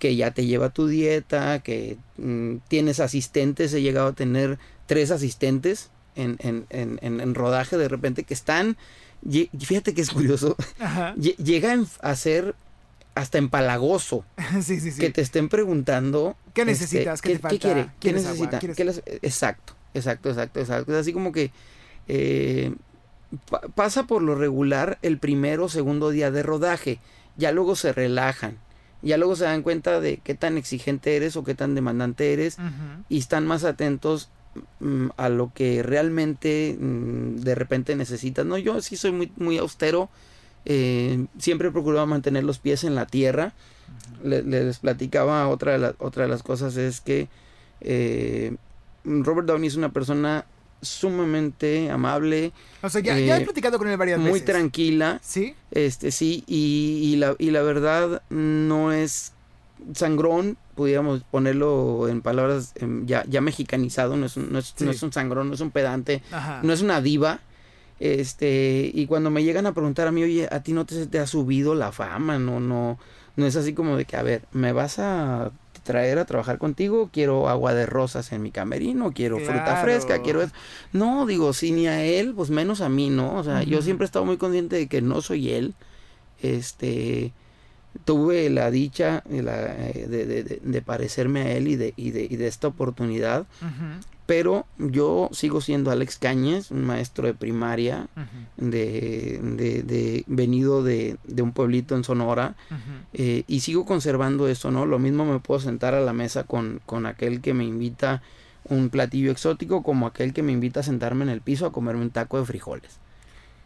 [0.00, 5.12] que ya te lleva tu dieta, que mm, tienes asistentes, he llegado a tener tres
[5.12, 8.76] asistentes en, en, en, en rodaje de repente que están,
[9.64, 10.56] fíjate que es curioso,
[11.16, 12.56] llegan a ser
[13.14, 14.24] hasta empalagoso.
[14.60, 15.00] sí, sí, sí.
[15.00, 16.36] Que te estén preguntando.
[16.54, 17.22] ¿Qué este, necesitas?
[17.22, 17.90] ¿Qué, te quiere?
[18.00, 18.58] ¿Qué necesita?
[19.22, 20.92] exacto, exacto, exacto, exacto.
[20.92, 21.52] Es así como que
[22.08, 22.74] eh,
[23.76, 26.98] pasa por lo regular el primero o segundo día de rodaje
[27.38, 28.58] ya luego se relajan,
[29.00, 32.58] ya luego se dan cuenta de qué tan exigente eres o qué tan demandante eres
[33.08, 34.28] y están más atentos
[34.80, 38.44] mm, a lo que realmente mm, de repente necesitas.
[38.44, 40.10] No, yo sí soy muy, muy austero,
[40.64, 43.54] eh, siempre procuraba mantener los pies en la tierra.
[44.24, 47.28] les platicaba otra de, otra de las cosas es que
[47.80, 48.56] eh,
[49.04, 50.44] Robert Downey es una persona
[50.80, 52.52] sumamente amable.
[52.82, 54.42] O sea, ya, he eh, platicado con él varias muy veces.
[54.42, 55.20] Muy tranquila.
[55.22, 55.54] Sí.
[55.70, 59.32] Este, sí, y, la, y la verdad no es
[59.94, 64.90] sangrón, pudiéramos ponerlo en palabras em, ya, ya mexicanizado, no es, un, no, es, no
[64.90, 66.22] es un sangrón, no es un pedante,
[66.62, 67.40] no es una diva.
[68.00, 71.18] Este, y cuando me llegan a preguntar a mí, oye, a ti no te, te
[71.18, 72.98] ha subido la fama, no, no,
[73.34, 75.50] no es así como de que, a ver, me vas a
[75.88, 80.42] traer a trabajar contigo, quiero agua de rosas en mi camerino, quiero fruta fresca, quiero
[80.42, 80.52] eso.
[80.92, 83.36] No, digo, si ni a él, pues menos a mí, ¿no?
[83.36, 85.74] O sea, yo siempre he estado muy consciente de que no soy él.
[86.42, 87.32] Este,
[88.04, 92.48] tuve la dicha eh, de, de, parecerme a él y de, y de, y de
[92.48, 93.46] esta oportunidad.
[94.28, 98.08] Pero yo sigo siendo Alex Cañez, un maestro de primaria,
[98.58, 102.54] de, de, venido de, un pueblito en Sonora,
[103.14, 104.84] eh, y sigo conservando eso, ¿no?
[104.84, 108.20] Lo mismo me puedo sentar a la mesa con, con aquel que me invita
[108.64, 112.02] un platillo exótico como aquel que me invita a sentarme en el piso a comerme
[112.02, 112.98] un taco de frijoles.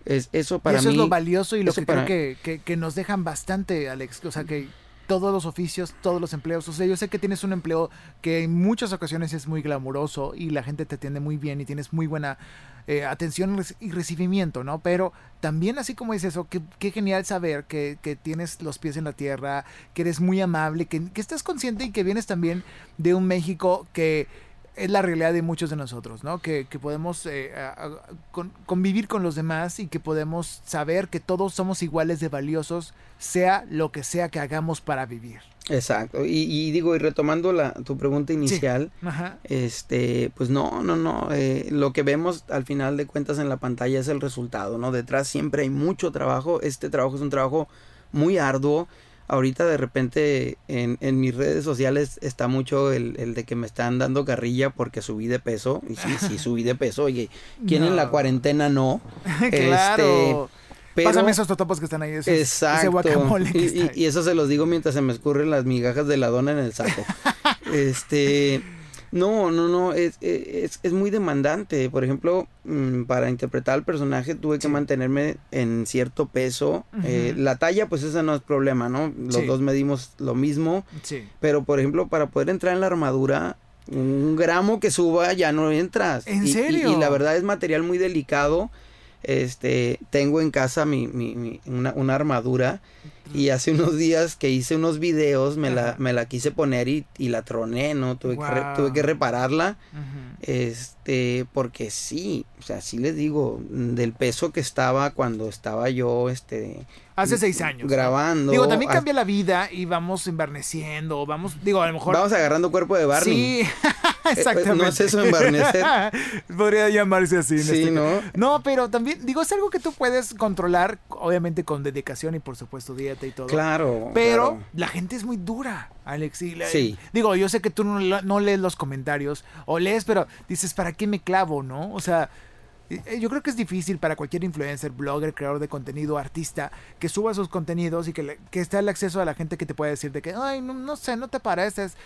[0.05, 0.95] Es, eso para eso mí.
[0.95, 4.25] es lo valioso y lo que creo que, que, que, nos dejan bastante, Alex.
[4.25, 4.69] O sea, que
[5.07, 6.69] todos los oficios, todos los empleos.
[6.69, 10.35] O sea, yo sé que tienes un empleo que en muchas ocasiones es muy glamuroso
[10.35, 12.39] y la gente te atiende muy bien y tienes muy buena
[12.87, 14.81] eh, atención y recibimiento, ¿no?
[14.81, 19.05] Pero también así como es eso, qué genial saber que, que, tienes los pies en
[19.05, 22.65] la tierra, que eres muy amable, que, que estás consciente y que vienes también
[22.99, 24.27] de un México que
[24.77, 26.41] es la realidad de muchos de nosotros, ¿no?
[26.41, 27.53] Que, que podemos eh,
[28.67, 33.65] convivir con los demás y que podemos saber que todos somos iguales de valiosos, sea
[33.71, 35.41] lo que sea que hagamos para vivir.
[35.69, 36.25] Exacto.
[36.25, 38.91] Y, digo, y retomando la, tu pregunta inicial,
[39.45, 41.29] este, pues no, no, no.
[41.31, 44.91] Eh, lo que vemos al final de cuentas en la pantalla es el resultado, ¿no?
[44.91, 46.61] Detrás siempre hay mucho trabajo.
[46.63, 47.69] Este trabajo es un trabajo
[48.11, 48.89] muy arduo
[49.29, 53.67] ahorita de repente en, en, mis redes sociales está mucho el, el, de que me
[53.67, 55.83] están dando carrilla porque subí de peso.
[55.89, 57.05] Y sí, sí, subí de peso.
[57.05, 57.31] Oye,
[57.67, 59.01] ¿quién en la cuarentena no?
[59.51, 60.49] claro.
[60.95, 62.13] Este, Pásame esos totopos que están ahí.
[62.13, 62.91] exacto.
[62.91, 66.29] guacamole y, y, eso se los digo mientras se me escurren las migajas de la
[66.29, 67.05] dona en el saco.
[67.73, 68.63] este...
[69.13, 71.91] No, no, no, es, es, es muy demandante.
[71.91, 76.87] Por ejemplo, mm, para interpretar al personaje tuve que mantenerme en cierto peso.
[77.05, 79.13] Eh, la talla, pues esa no es problema, ¿no?
[79.19, 80.85] Los dos medimos lo mismo.
[81.03, 81.29] Sí.
[81.41, 85.71] Pero, por ejemplo, para poder entrar en la armadura, un gramo que suba ya no
[85.71, 86.27] entras.
[86.27, 86.91] ¿En serio?
[86.91, 88.71] Y, la verdad es material muy delicado.
[89.23, 92.81] Este, tengo en casa mi, mi, mi una, una armadura
[93.35, 97.07] y hace unos días que hice unos videos, me, la, me la quise poner y,
[97.19, 98.17] y la troné, ¿no?
[98.17, 99.77] Tuve, que, tuve que repararla.
[100.41, 106.29] Este, porque sí, o sea, sí les digo, del peso que estaba cuando estaba yo,
[106.31, 107.91] este, Hace seis años.
[107.91, 108.53] Grabando.
[108.53, 112.15] Digo, también cambia la vida y vamos enbarneciendo, vamos, digo, a lo mejor...
[112.15, 113.65] Vamos agarrando cuerpo de Barney.
[113.65, 113.71] Sí,
[114.31, 114.71] exactamente.
[114.71, 115.85] Eh, no es eso embarnecer.
[116.57, 117.59] Podría llamarse así.
[117.59, 118.23] sí, este ¿no?
[118.35, 122.57] No, pero también, digo, es algo que tú puedes controlar, obviamente con dedicación y por
[122.57, 123.47] supuesto y todo.
[123.47, 124.11] Claro.
[124.15, 126.39] Pero la gente es muy dura, Alex.
[126.39, 126.99] sí.
[127.13, 130.93] Digo, yo sé que tú no, no lees los comentarios o lees, pero dices, ¿para
[130.93, 131.93] qué me clavo, no?
[131.93, 132.31] O sea...
[132.91, 137.09] Eh, yo creo que es difícil para cualquier influencer, blogger, creador de contenido, artista, que
[137.09, 139.93] suba sus contenidos y que, que esté al acceso a la gente que te puede
[139.93, 141.97] decir de que, ay, no, no sé, no te pareces.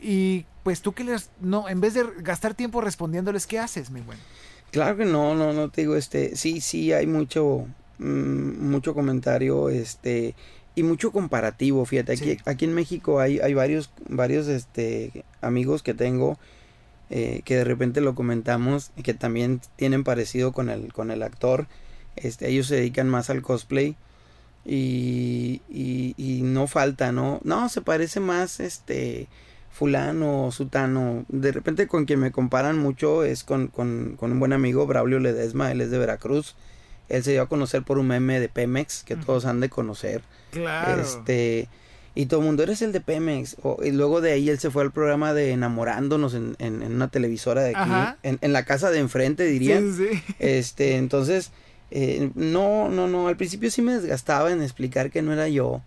[0.00, 4.00] Y pues tú que les, no, en vez de gastar tiempo respondiéndoles, ¿qué haces, mi
[4.00, 4.18] buen?
[4.70, 7.66] Claro que no, no, no te digo, este, sí, sí, hay mucho,
[7.98, 10.34] mucho comentario, este,
[10.74, 15.94] y mucho comparativo, fíjate, aquí, aquí en México hay, hay varios, varios este, amigos que
[15.94, 16.38] tengo
[17.08, 21.68] eh, que de repente lo comentamos que también tienen parecido con el, con el actor.
[22.16, 23.96] Este, ellos se dedican más al cosplay
[24.64, 27.40] y, y, no falta, ¿no?
[27.44, 29.28] No, se parece más este
[29.70, 31.24] fulano, sutano.
[31.28, 35.20] De repente con quien me comparan mucho es con, con, con un buen amigo, Braulio
[35.20, 36.56] Ledesma, él es de Veracruz.
[37.08, 40.22] Él se dio a conocer por un meme de Pemex que todos han de conocer.
[40.50, 41.00] Claro.
[41.00, 41.68] Este,
[42.14, 43.56] y todo el mundo, eres el de Pemex.
[43.84, 47.62] y luego de ahí él se fue al programa de Enamorándonos en, en, una televisora
[47.62, 48.18] de aquí.
[48.22, 49.80] En, en, la casa de enfrente, diría.
[49.80, 50.22] Sí, sí.
[50.38, 51.52] Este, entonces,
[51.90, 53.28] eh, no, no, no.
[53.28, 55.82] Al principio sí me desgastaba en explicar que no era yo.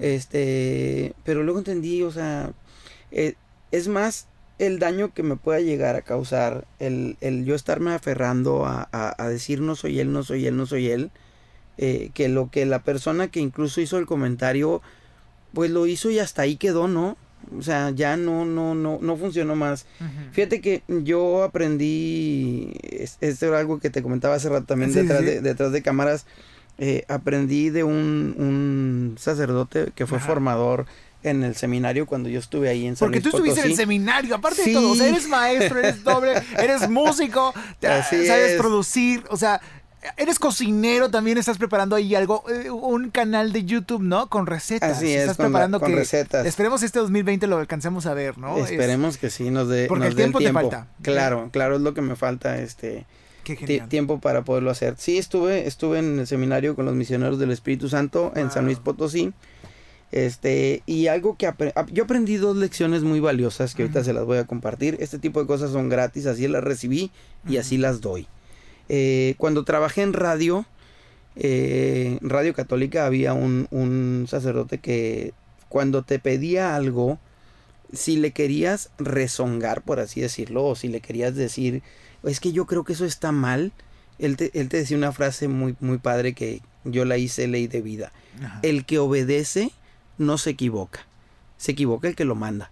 [0.00, 2.52] Este, pero luego entendí, o sea,
[3.10, 3.34] eh,
[3.70, 8.66] es más el daño que me pueda llegar a causar el, el yo estarme aferrando
[8.66, 11.10] a, a, decir no soy él, no soy él, no soy él,
[11.76, 14.80] eh, que lo que la persona que incluso hizo el comentario,
[15.52, 17.16] pues lo hizo y hasta ahí quedó, ¿no?
[17.58, 19.86] O sea, ya no, no, no, no funcionó más.
[20.32, 22.72] Fíjate que yo aprendí,
[23.20, 26.26] esto era algo que te comentaba hace rato también detrás, De, detrás de cámaras,
[26.78, 30.86] eh, aprendí de un, un, sacerdote que fue formador
[31.24, 34.34] en el seminario cuando yo estuve ahí en San Porque tú estuviste en el seminario,
[34.34, 39.60] aparte de todo, o sea, eres maestro, eres doble, eres músico, sabes producir, o sea,
[40.16, 44.28] eres cocinero, también estás preparando ahí algo, eh, un canal de YouTube, ¿no?
[44.28, 44.98] Con recetas.
[44.98, 46.46] Así es, estás con, preparando con recetas.
[46.46, 48.58] Esperemos este 2020 lo alcancemos a ver, ¿no?
[48.58, 50.88] Esperemos que sí, nos dé Porque nos el tiempo, el tiempo te falta.
[51.02, 53.06] Claro, claro, es lo que me falta, este...
[53.44, 54.94] Qué tiempo para poderlo hacer.
[54.96, 58.78] Sí, estuve, estuve en el seminario con los misioneros del Espíritu Santo en San Luis
[58.78, 59.34] Potosí.
[60.14, 61.52] Este, y algo que
[61.92, 64.96] yo aprendí dos lecciones muy valiosas que ahorita se las voy a compartir.
[65.00, 67.10] Este tipo de cosas son gratis, así las recibí
[67.48, 68.28] y así las doy.
[68.88, 70.66] Eh, cuando trabajé en radio,
[71.34, 75.34] eh, Radio Católica, había un, un sacerdote que
[75.68, 77.18] cuando te pedía algo,
[77.92, 81.82] si le querías rezongar, por así decirlo, o si le querías decir,
[82.22, 83.72] es que yo creo que eso está mal,
[84.20, 87.66] él te, él te decía una frase muy, muy padre que yo la hice ley
[87.66, 88.12] de vida.
[88.62, 89.72] El que obedece
[90.18, 91.06] no se equivoca.
[91.56, 92.70] Se equivoca el que lo manda.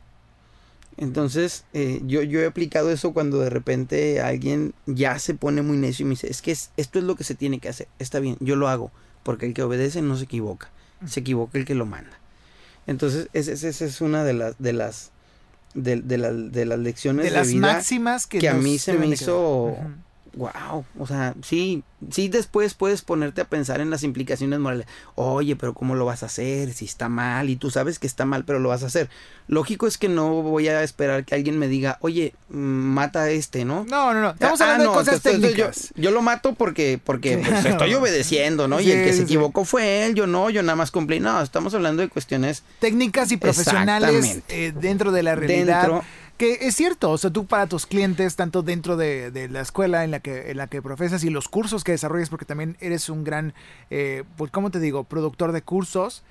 [0.97, 5.79] Entonces, eh, yo, yo he aplicado eso cuando de repente alguien ya se pone muy
[5.79, 7.89] necio y me dice, es que esto es lo que se tiene que hacer.
[7.99, 8.91] Está bien, yo lo hago,
[9.23, 10.71] porque el que obedece no se equivoca.
[11.07, 12.19] Se equivoca el que lo manda.
[12.87, 15.11] Entonces, esa es, una de las, de las,
[15.75, 16.19] de, de,
[16.67, 19.77] las lecciones de, las vida máximas que, que a mí se me hizo
[20.35, 24.87] wow, o sea, sí, sí después puedes ponerte a pensar en las implicaciones morales.
[25.15, 26.73] Oye, pero ¿cómo lo vas a hacer?
[26.73, 29.11] Si está mal y tú sabes que está mal, pero lo vas a hacer.
[29.49, 33.31] Lógico es que no voy a esperar que alguien me diga, oye, mm, mata a
[33.31, 33.85] este, ¿no?
[33.85, 34.31] No, no, no.
[34.31, 35.93] Estamos ah, hablando de cosas técnicas.
[35.97, 38.81] Yo, lo mato porque, porque pues, estoy obedeciendo, ¿no?
[38.81, 41.21] y el que se equivocó fue él, yo no, yo nada más cumplí.
[41.21, 45.83] No, estamos hablando de cuestiones técnicas y profesionales eh, dentro de la realidad.
[45.83, 46.05] Dentro,
[46.37, 50.11] que es cierto, o sea, tú para tus clientes, tanto dentro de, la escuela en
[50.11, 53.25] la, que, en la que profesas y los cursos que desarrollas, porque también eres un
[53.25, 53.55] gran,
[53.91, 56.23] eh, pues, ¿cómo te digo?, productor de cursos,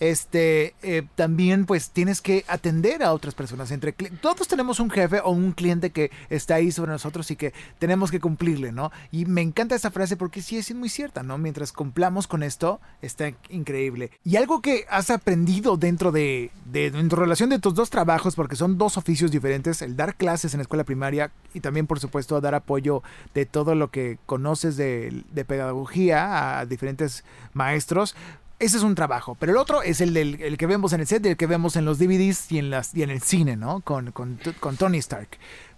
[0.00, 3.70] este, eh, también pues tienes que atender a otras personas.
[3.70, 7.52] Entre Todos tenemos un jefe o un cliente que está ahí sobre nosotros y que
[7.78, 8.90] tenemos que cumplirle, ¿no?
[9.12, 11.38] Y me encanta esa frase porque sí es muy cierta, ¿no?
[11.38, 14.10] Mientras cumplamos con esto, está increíble.
[14.24, 18.56] Y algo que has aprendido dentro de, de, de relación de tus dos trabajos, porque
[18.56, 22.40] son dos oficios diferentes, el dar clases en la escuela primaria y también por supuesto
[22.40, 23.02] dar apoyo
[23.34, 28.14] de todo lo que conoces de, pedagogía a diferentes maestros.
[28.58, 31.06] Ese es un trabajo, pero el otro es el, del, el que vemos en el
[31.06, 33.80] set, el que vemos en los DVDs y en, las, y en el cine, ¿no?
[33.80, 35.28] Con, con, con Tony Stark.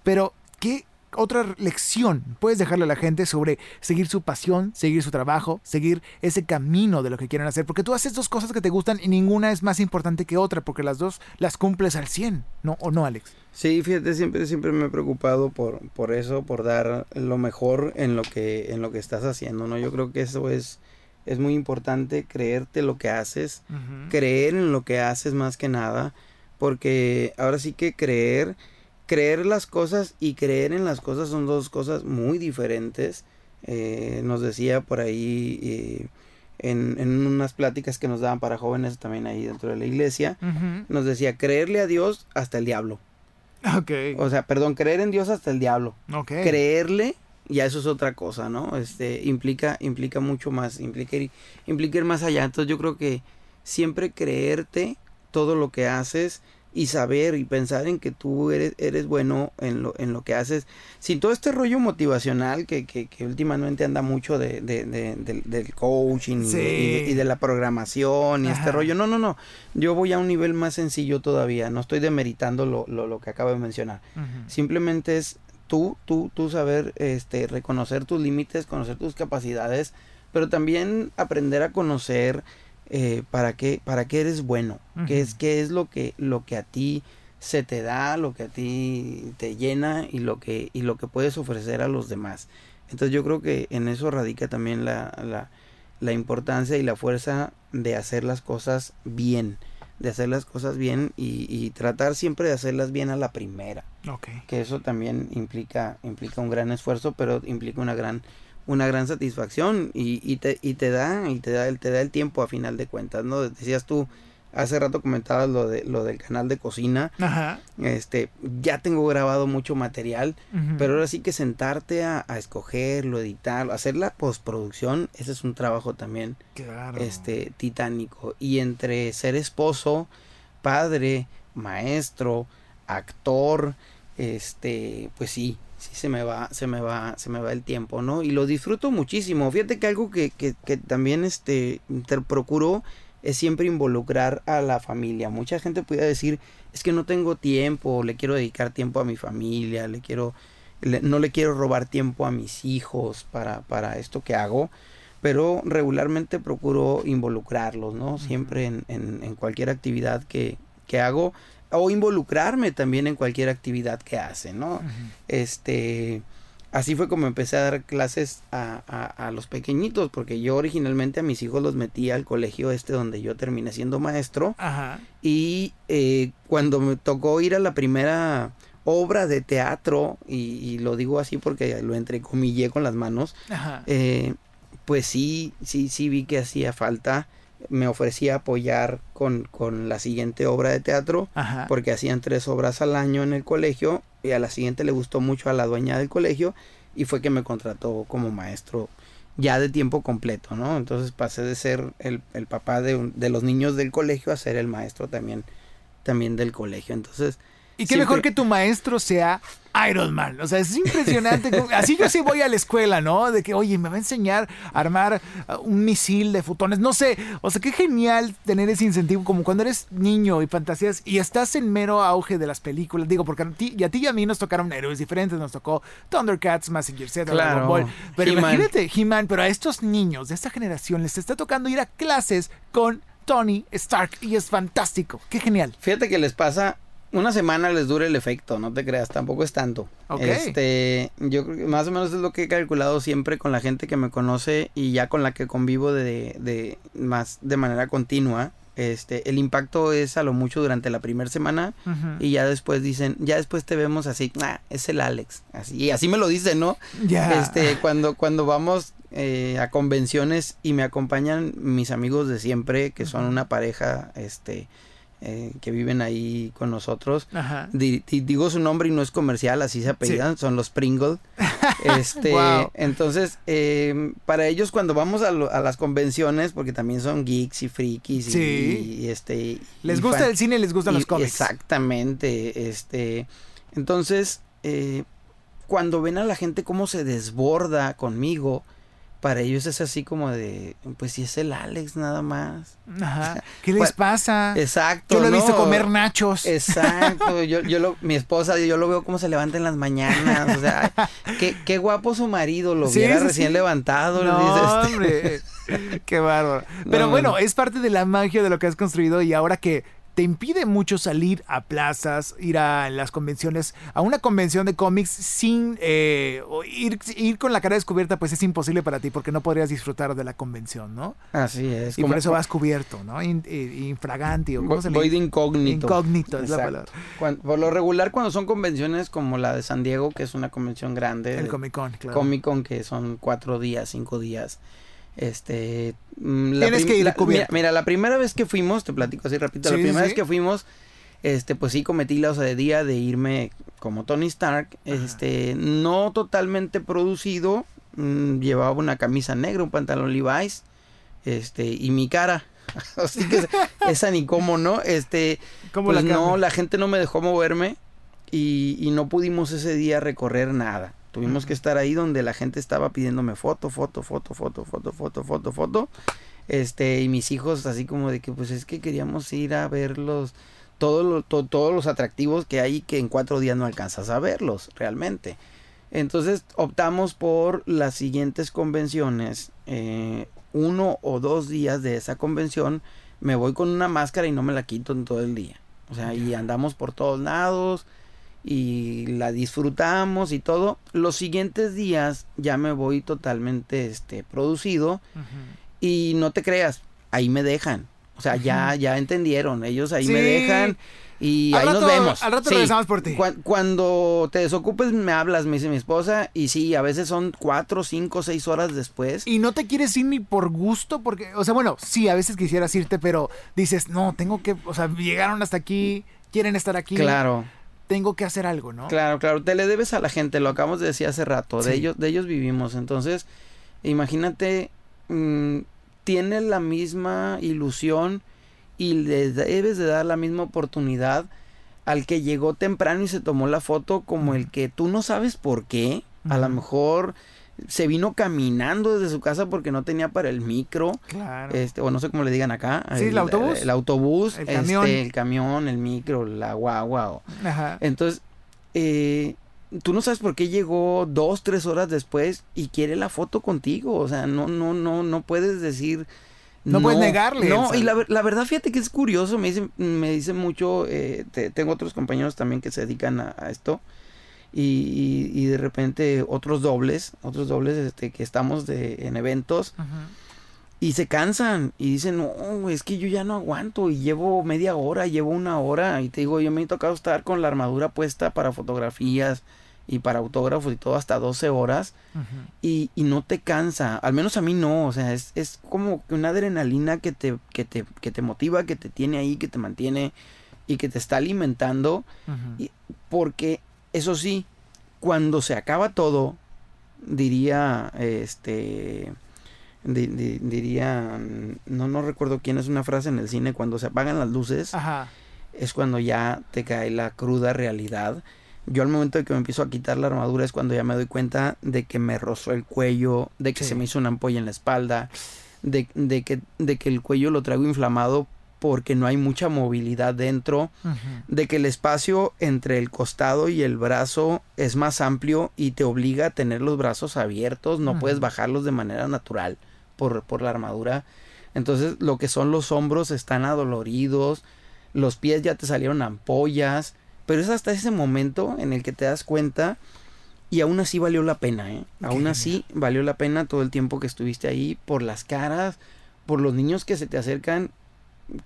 [0.03, 0.85] Pero, ¿qué,
[1.17, 6.03] otra lección puedes dejarle a la gente sobre seguir su pasión, seguir su trabajo, seguir
[6.21, 7.67] ese camino de lo que quieren hacer?
[7.67, 10.61] Porque tú haces dos cosas que te gustan y ninguna es más importante que otra,
[10.61, 12.77] porque las dos las cumples al 100, ¿no?
[12.81, 13.35] ¿O no, Alex?
[13.53, 18.17] Sí, fíjate, siempre, siempre me he preocupado por, por eso, por dar lo mejor en
[18.17, 19.79] lo que, en lo que estás haciendo, ¿no?
[19.79, 20.81] Yo creo que eso es,
[21.27, 23.63] es muy importante, creerte lo que haces,
[24.09, 26.15] creer en lo que haces más que nada,
[26.59, 28.57] porque ahora sí que creer
[29.07, 33.25] creer las cosas y creer en las cosas son dos cosas muy diferentes.
[33.65, 36.07] Eh, nos decía por ahí eh,
[36.59, 40.37] en, en, unas pláticas que nos daban para jóvenes también ahí dentro de la iglesia,
[40.89, 42.99] nos decía creerle a Dios hasta el diablo.
[43.79, 44.17] Okay.
[44.19, 45.95] O sea, perdón, creer en Dios hasta el diablo.
[46.27, 47.15] Creerle,
[47.49, 48.77] ya eso es otra cosa, ¿no?
[48.77, 51.31] Este, implica, implica mucho más, implica ir,
[51.67, 52.45] implica ir más allá.
[52.45, 53.23] Entonces yo creo que
[53.63, 54.97] siempre creerte
[55.31, 56.43] todo lo que haces,
[56.75, 60.35] y saber y pensar en que tú eres, eres bueno en lo, en lo que
[60.35, 60.67] haces,
[61.01, 65.75] sin todo este rollo motivacional que, que, que últimamente anda mucho de, de, de, del
[65.75, 66.59] coaching Sí.
[67.07, 68.95] y, y de la programación y este rollo.
[68.95, 69.37] No, no, no.
[69.75, 71.71] Yo voy a un nivel más sencillo todavía.
[71.71, 74.01] No estoy demeritando lo, lo, lo que acabo de mencionar.
[74.47, 79.93] Simplemente es tú, tú, tú saber este, reconocer tus límites, conocer tus capacidades,
[80.33, 82.43] pero también aprender a conocer
[82.95, 86.59] eh, para qué, para qué eres bueno, qué es, qué es lo que, lo que
[86.59, 87.03] a ti
[87.39, 91.07] se te da, lo que a ti te llena y lo que, y lo que
[91.07, 92.49] puedes ofrecer a los demás.
[92.91, 95.49] Entonces yo creo que en eso radica también la, la,
[96.01, 99.57] la importancia y la fuerza de hacer las cosas bien,
[99.99, 103.85] de hacer las cosas bien y, y tratar siempre de hacerlas bien a la primera.
[104.47, 108.21] Que eso también implica implica un gran esfuerzo pero implica una gran
[108.67, 112.01] una gran satisfacción y, y te y te da y te da el te da
[112.01, 114.07] el tiempo a final de cuentas no decías tú
[114.55, 117.59] hace rato comentabas lo de lo del canal de cocina Ajá.
[117.79, 118.29] este
[118.61, 120.37] ya tengo grabado mucho material
[120.79, 125.55] pero ahora sí que sentarte a, a escogerlo editarlo hacer la postproducción ese es un
[125.55, 126.99] trabajo también Claro.
[127.01, 130.07] este titánico y entre ser esposo
[130.61, 132.47] padre maestro
[132.87, 133.75] actor
[134.19, 138.03] este pues sí sí se me va se me va se me va el tiempo
[138.03, 139.51] no y lo disfruto muchísimo.
[139.51, 142.83] Fíjate que algo que, que, que también este te procuro
[143.23, 145.29] es siempre involucrar a la familia.
[145.31, 146.39] Mucha gente puede decir
[146.73, 150.35] es que no tengo tiempo le quiero dedicar tiempo a mi familia le quiero
[150.81, 154.71] le- no le quiero robar tiempo a mis hijos para para esto que hago
[155.21, 158.19] pero regularmente procuro involucrarlos, ¿no?
[158.19, 160.59] Siempre en, en- en cualquier actividad que,
[160.89, 161.33] que hago
[161.73, 164.81] o involucrarme también en cualquier actividad que hacen, ¿no?
[165.29, 166.23] Este,
[166.71, 171.21] así fue como empecé a dar clases a, a- a los pequeñitos, porque yo originalmente
[171.21, 175.01] a mis hijos los metí al colegio este donde yo terminé siendo maestro Ajá.
[175.23, 178.53] y eh, cuando me tocó ir a la primera
[178.85, 183.83] obra de teatro, y, y lo digo así porque lo entrecomillé con las manos, Ajá.
[183.87, 184.35] eh,
[184.85, 187.29] pues sí, sí, sí vi que hacía falta.
[187.69, 191.67] Me ofrecía apoyar con, con la siguiente obra de teatro, Ajá.
[191.69, 195.21] porque hacían tres obras al año en el colegio, y a la siguiente le gustó
[195.21, 196.55] mucho a la dueña del colegio,
[196.95, 198.89] y fue que me contrató como maestro
[199.39, 200.77] ya de tiempo completo, ¿no?
[200.77, 204.57] Entonces pasé de ser el, el papá de, de los niños del colegio a ser
[204.57, 205.45] el maestro también,
[206.03, 206.95] también del colegio.
[206.95, 207.39] Entonces,
[207.83, 209.41] Y qué siempre- mejor que tu maestro sea
[209.89, 210.39] Iron Man.
[210.41, 211.51] O sea, es impresionante.
[211.75, 213.33] Así yo sí voy a la escuela, ¿no?
[213.33, 216.79] De que, oye, me va a enseñar a armar uh, un misil de fotones.
[216.79, 217.17] No sé.
[217.41, 221.57] O sea, qué genial tener ese incentivo como cuando eres niño y fantasías y estás
[221.57, 223.09] en mero auge de las películas.
[223.09, 225.39] Digo, porque a ti y a, ti y a mí nos tocaron héroes diferentes.
[225.39, 227.51] Nos tocó Thundercats, Massinger Z, Claro.
[227.53, 227.87] Dragon Ball.
[228.15, 231.87] Pero imagínate, He-Man, pero a estos niños de esta generación les está tocando ir a
[231.87, 235.19] clases con Tony Stark y es fantástico.
[235.31, 235.75] Qué genial.
[235.81, 236.77] Fíjate que les pasa,
[237.13, 239.89] una semana les dura el efecto, no te creas, tampoco es tanto.
[240.09, 240.23] Ok.
[240.23, 243.61] Este, yo creo que más o menos es lo que he calculado siempre con la
[243.61, 247.87] gente que me conoce y ya con la que convivo de, de más de manera
[247.87, 248.53] continua.
[248.75, 251.75] Este, el impacto es a lo mucho durante la primera semana
[252.21, 255.91] y ya después dicen, ya después te vemos así, "Ah, es el Alex, así, y
[255.91, 256.79] así me lo dicen, ¿no?
[257.07, 257.39] Ya.
[257.43, 263.05] Este, cuando, cuando vamos eh, a convenciones y me acompañan mis amigos de siempre, que
[263.05, 264.69] son una pareja, este,
[265.25, 267.29] eh, que viven ahí con nosotros.
[267.33, 267.69] Ajá.
[267.73, 271.19] Di- di- digo su nombre y no es comercial, así se apellidan, son los Pringle.
[271.85, 272.71] Este, Wow.
[272.75, 277.63] entonces, eh, para ellos cuando vamos a, lo- a las convenciones, porque también son geeks
[277.63, 278.99] y frikis y, Sí.
[279.03, 281.29] y, este, Les y gusta fan- el cine y les gustan y- los cómics.
[281.41, 283.27] Exactamente, este,
[283.75, 285.05] entonces, eh,
[285.67, 288.63] cuando ven a la gente cómo se desborda conmigo,
[289.23, 292.77] para ellos es así como de, pues si es el Alex nada más.
[293.01, 293.43] Ajá.
[293.63, 294.53] ¿Qué les pasa?
[294.57, 295.15] Exacto.
[295.15, 296.45] Yo lo he visto comer nachos.
[296.45, 300.59] Exacto, yo, yo lo, mi esposa, yo lo veo cómo se levanta en las mañanas,
[300.59, 300.93] o sea,
[301.39, 303.53] qué, qué guapo su marido, lo Sí, viera sí, recién sí.
[303.55, 304.25] levantado.
[304.25, 305.41] No, dices, hombre.
[306.05, 306.67] Qué bárbaro.
[306.91, 307.39] Pero No, bueno, no.
[307.39, 309.85] es parte de la magia de lo que has construido y ahora que
[310.15, 315.09] te impide mucho salir a plazas, ir a las convenciones, a una convención de cómics
[315.11, 319.41] sin eh, ir, ir con la cara descubierta, pues es imposible para ti porque no
[319.41, 321.15] podrías disfrutar de la convención, ¿no?
[321.33, 321.99] Así es.
[321.99, 323.23] Y por eso vas cubierto, ¿no?
[323.23, 325.87] In- eh, infraganti o cómo voy, se le voy de incógnito.
[325.87, 326.73] Incógnito es la Exacto.
[326.73, 326.93] palabra.
[327.19, 330.51] Cuan- por lo regular, cuando son convenciones como la de San Diego, que es una
[330.51, 332.19] convención grande, El Comic Con, claro.
[332.19, 334.59] Comic Con, que son cuatro días, cinco días.
[335.17, 335.95] Este.
[336.21, 337.15] mm, Tienes prim- que ir la-.
[337.27, 340.09] Mira, mira, la primera vez que fuimos, te platico así rapidito, Sí, la primera sí.
[340.09, 340.65] vez que fuimos,
[341.23, 344.95] este, pues sí cometí la osadía de irme como Tony Stark, Ajá.
[344.95, 350.63] este, no totalmente producido, mm, llevaba una camisa negra, un pantalón Levi's,
[351.25, 352.45] este, y mi cara.
[352.97, 353.47] Así que
[353.89, 354.81] esa ni cómo, ¿no?
[354.83, 355.39] Este,
[355.73, 357.77] ¿Cómo pues la no, la gente no me dejó moverme
[358.31, 360.95] y, y no pudimos ese día recorrer nada.
[361.13, 365.23] Tuvimos que estar ahí donde la gente estaba pidiéndome foto, foto, foto, foto, foto, foto,
[365.25, 365.89] foto, foto.
[366.49, 369.99] Este, y mis hijos así como de que pues es que queríamos ir a ver
[369.99, 370.35] los,
[370.79, 374.19] todo lo- to- todos los atractivos que hay que en cuatro días no alcanzas a
[374.19, 375.37] verlos realmente.
[375.91, 379.53] Entonces optamos por las siguientes convenciones.
[379.67, 382.83] eh, uno o dos días de esa convención
[383.21, 385.59] me voy con una máscara y no me la quito en todo el día.
[385.91, 387.87] O sea, y andamos por todos lados
[388.45, 390.79] y la disfrutamos y todo.
[390.93, 395.01] Los siguientes días ya me voy totalmente este producido
[395.81, 397.87] y no te creas, ahí me dejan.
[398.17, 400.77] O sea, ya ya entendieron, ellos ahí me dejan
[401.19, 402.23] y Al ahí nos vemos.
[402.23, 402.55] al rato Sí.
[402.55, 403.15] regresamos por ti.
[403.15, 407.33] Cuan- Cuando te desocupes me hablas, me dice mi esposa, y sí, a veces son
[407.37, 409.27] cuatro, cinco, seis horas después.
[409.27, 412.37] Y no te quieres ir ni por gusto, porque, o sea, bueno, sí, a veces
[412.37, 416.97] quisieras irte, pero dices, no, tengo que, o sea, llegaron hasta aquí, quieren estar aquí,
[416.97, 417.45] Claro,
[417.87, 418.89] tengo que hacer algo, ¿no?
[418.89, 419.43] claro, claro.
[419.43, 421.63] Te le debes a la gente, lo acabamos de decir hace rato.
[421.63, 422.75] De ellos, de ellos vivimos.
[422.75, 423.27] Entonces,
[423.83, 424.71] imagínate,
[425.09, 425.61] mm,
[426.05, 428.23] tiene la misma ilusión
[428.79, 431.27] y le debes de dar la misma oportunidad
[431.85, 435.37] al que llegó temprano y se tomó la foto como el que tú no sabes
[435.37, 436.05] por qué.
[436.29, 437.15] A lo mejor
[437.69, 440.93] se vino caminando desde su casa porque no tenía para el micro.
[441.09, 441.55] Claro.
[441.55, 442.85] Este, o no sé cómo le digan acá.
[442.97, 443.61] Sí, el autobús.
[443.63, 444.87] El, autobús, El este, camión.
[444.87, 447.11] el camión, el micro, la guagua.
[447.13, 447.79] o- Ajá.
[447.81, 448.21] Entonces,
[448.75, 449.35] eh,
[449.83, 453.95] tú no sabes por qué llegó dos, tres horas después y quiere la foto contigo.
[453.97, 456.07] O sea, no, no, no, no puedes decir.
[456.65, 459.37] No puedes negarle, No, y la, la verdad, fíjate que es curioso.
[459.37, 460.87] Me dicen, me dicen mucho.
[460.89, 463.81] eh, te- tengo otros compañeros también que se dedican a, a esto.
[464.53, 469.75] Y, y- y de repente otros dobles, otros dobles este, que estamos de, en eventos
[470.81, 474.75] y se cansan y dicen, no, es que yo ya no aguanto y llevo media
[474.77, 477.89] hora, llevo una hora y te digo, yo me he tocado estar con la armadura
[477.91, 479.43] puesta para fotografías
[479.87, 481.95] y para autógrafos y todo hasta 12 horas
[482.63, 486.03] y, y no te cansa, al menos a mí no, o sea, es, es como
[486.11, 489.59] una adrenalina que te, que, te, que te motiva, que te tiene ahí, que te
[489.59, 490.13] mantiene
[490.67, 492.05] y que te está alimentando
[492.59, 492.71] y-
[493.09, 493.61] porque
[493.93, 494.45] eso sí,
[495.01, 496.37] cuando se acaba todo,
[497.05, 499.13] diría, este,
[499.85, 503.79] di- di- diría, mm, no, no recuerdo quién es una frase en el cine, cuando
[503.79, 505.09] se apagan las luces, Ajá.
[505.53, 508.23] es cuando ya te cae la cruda realidad.
[508.67, 510.95] Yo al momento de que me empiezo a quitar la armadura es cuando ya me
[510.95, 513.71] doy cuenta de que me rozó el cuello, de que Sí.
[513.71, 515.11] se me hizo una ampolla en la espalda,
[515.63, 518.29] de, de que, de que el cuello lo traigo inflamado
[518.63, 520.71] porque no hay mucha movilidad dentro
[521.27, 525.83] de que el espacio entre el costado y el brazo es más amplio y te
[525.83, 529.59] obliga a tener los brazos abiertos, no puedes bajarlos de manera natural
[529.97, 531.05] por, por la armadura.
[531.55, 534.45] Entonces lo que son los hombros están adoloridos,
[534.93, 536.95] los pies ya te salieron ampollas,
[537.27, 539.77] pero es hasta ese momento en el que te das cuenta
[540.51, 541.85] y aún así valió la pena, ¿eh?
[542.01, 545.81] Aún así valió la pena todo el tiempo que estuviste ahí por las caras,
[546.27, 547.73] por los niños que se te acercan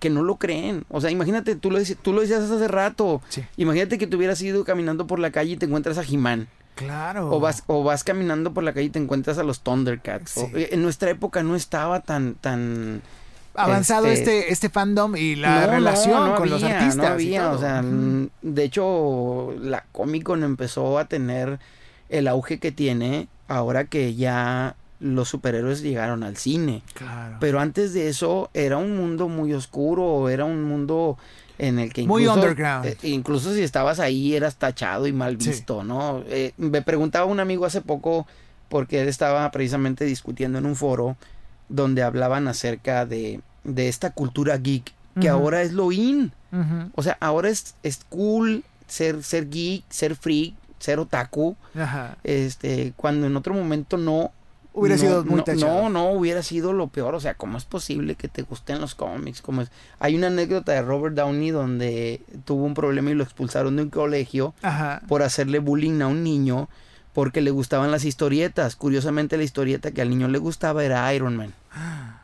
[0.00, 0.84] que no lo creen.
[0.90, 3.20] O sea, imagínate, tú lo, tú lo decías hace rato.
[3.28, 3.44] Sí.
[3.56, 6.48] Imagínate que tú hubieras ido caminando por la calle y te encuentras a He-Man.
[6.74, 7.30] Claro.
[7.30, 10.32] O, vas, o vas caminando por la calle y te encuentras a los Thundercats.
[10.32, 10.40] Sí.
[10.42, 12.34] O- en nuestra época no estaba tan...
[12.34, 13.02] tan
[13.58, 17.06] Avanzado este- este, este fandom y la No, relación no con los había, artistas.
[17.08, 21.58] No había, o sea, mm, de hecho, la Comic Con empezó a tener
[22.10, 26.82] el auge que tiene ahora que ya los superhéroes llegaron al cine.
[26.94, 27.36] Claro.
[27.40, 31.18] Pero antes de eso era un mundo muy oscuro, era un mundo
[31.58, 32.86] en el que Muy incluso, underground.
[32.86, 35.48] eh, incluso si estabas ahí eras tachado y mal Sí.
[35.50, 36.22] visto, ¿no?
[36.28, 38.26] Eh, me preguntaba un amigo hace poco
[38.68, 41.16] porque él estaba precisamente discutiendo en un foro
[41.68, 46.30] donde hablaban acerca de, de esta cultura geek que ahora es lo in.
[46.94, 51.56] O sea, ahora es, es cool ser, ser geek, ser freak, ser otaku.
[51.74, 52.16] Ajá.
[52.22, 54.30] Este, cuando en otro momento no.
[54.76, 55.82] Hubiera no, sido muy no, tachado.
[55.84, 57.14] No, no, hubiera sido lo peor.
[57.14, 59.40] O sea, ¿cómo es posible que te gusten los cómics?
[59.40, 59.70] ¿Cómo es?
[59.98, 63.90] Hay una anécdota de Robert Downey donde tuvo un problema y lo expulsaron de un
[63.90, 65.00] colegio Ajá.
[65.08, 66.68] por hacerle bullying a un niño
[67.14, 68.76] porque le gustaban las historietas.
[68.76, 71.54] Curiosamente, la historieta que al niño le gustaba era Iron Man.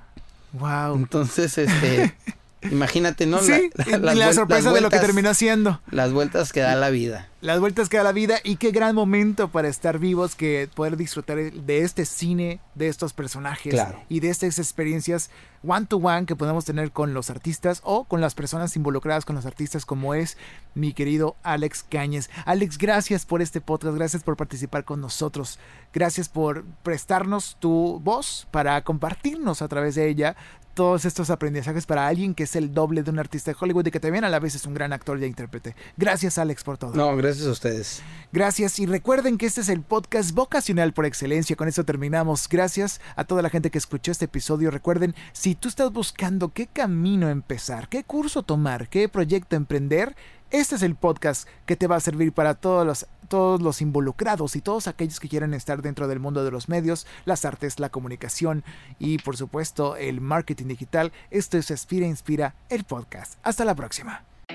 [0.55, 0.96] Wow.
[0.96, 2.14] Entonces, este.
[2.70, 3.40] imagínate, ¿no?
[3.40, 5.80] sí, La- y la- las la sorpresa de lo que terminó siendo.
[5.90, 7.28] Las vueltas que da la vida.
[7.40, 10.96] Las vueltas que da la vida y qué gran momento para estar vivos que poder
[10.96, 14.00] disfrutar de este cine, de estos personajes Claro.
[14.08, 15.28] y de estas experiencias
[15.64, 19.34] one to one que podemos tener con los artistas o con las personas involucradas con
[19.36, 20.36] los artistas como es
[20.74, 22.30] mi querido Alex Cañes.
[22.46, 25.58] Alex, gracias por este podcast, gracias por participar con nosotros,
[25.92, 30.36] gracias por prestarnos tu voz para compartirnos a través de ella
[30.75, 33.91] todos estos aprendizajes para alguien que es el doble de un artista de Hollywood y
[33.91, 35.77] que también a la vez es un gran actor y intérprete.
[35.97, 36.95] Gracias Alex por todo.
[36.95, 38.03] No, gracias a ustedes.
[38.33, 41.57] Gracias y recuerden que este es el podcast vocacional por excelencia.
[41.57, 42.49] Con eso terminamos.
[42.49, 44.70] Gracias a toda la gente que escuchó este episodio.
[44.70, 50.16] Recuerden, si tú estás buscando qué camino empezar, qué curso tomar, qué proyecto emprender,
[50.53, 54.57] este es el podcast que te va a servir para todos los, todos los involucrados
[54.57, 57.89] y todos aquellos que quieran estar dentro del mundo de los medios, las artes, la
[57.89, 58.62] comunicación
[58.99, 61.12] y por supuesto el marketing digital.
[61.30, 63.39] Esto es Aspira Inspira, el podcast.
[63.43, 64.32] Hasta la próxima.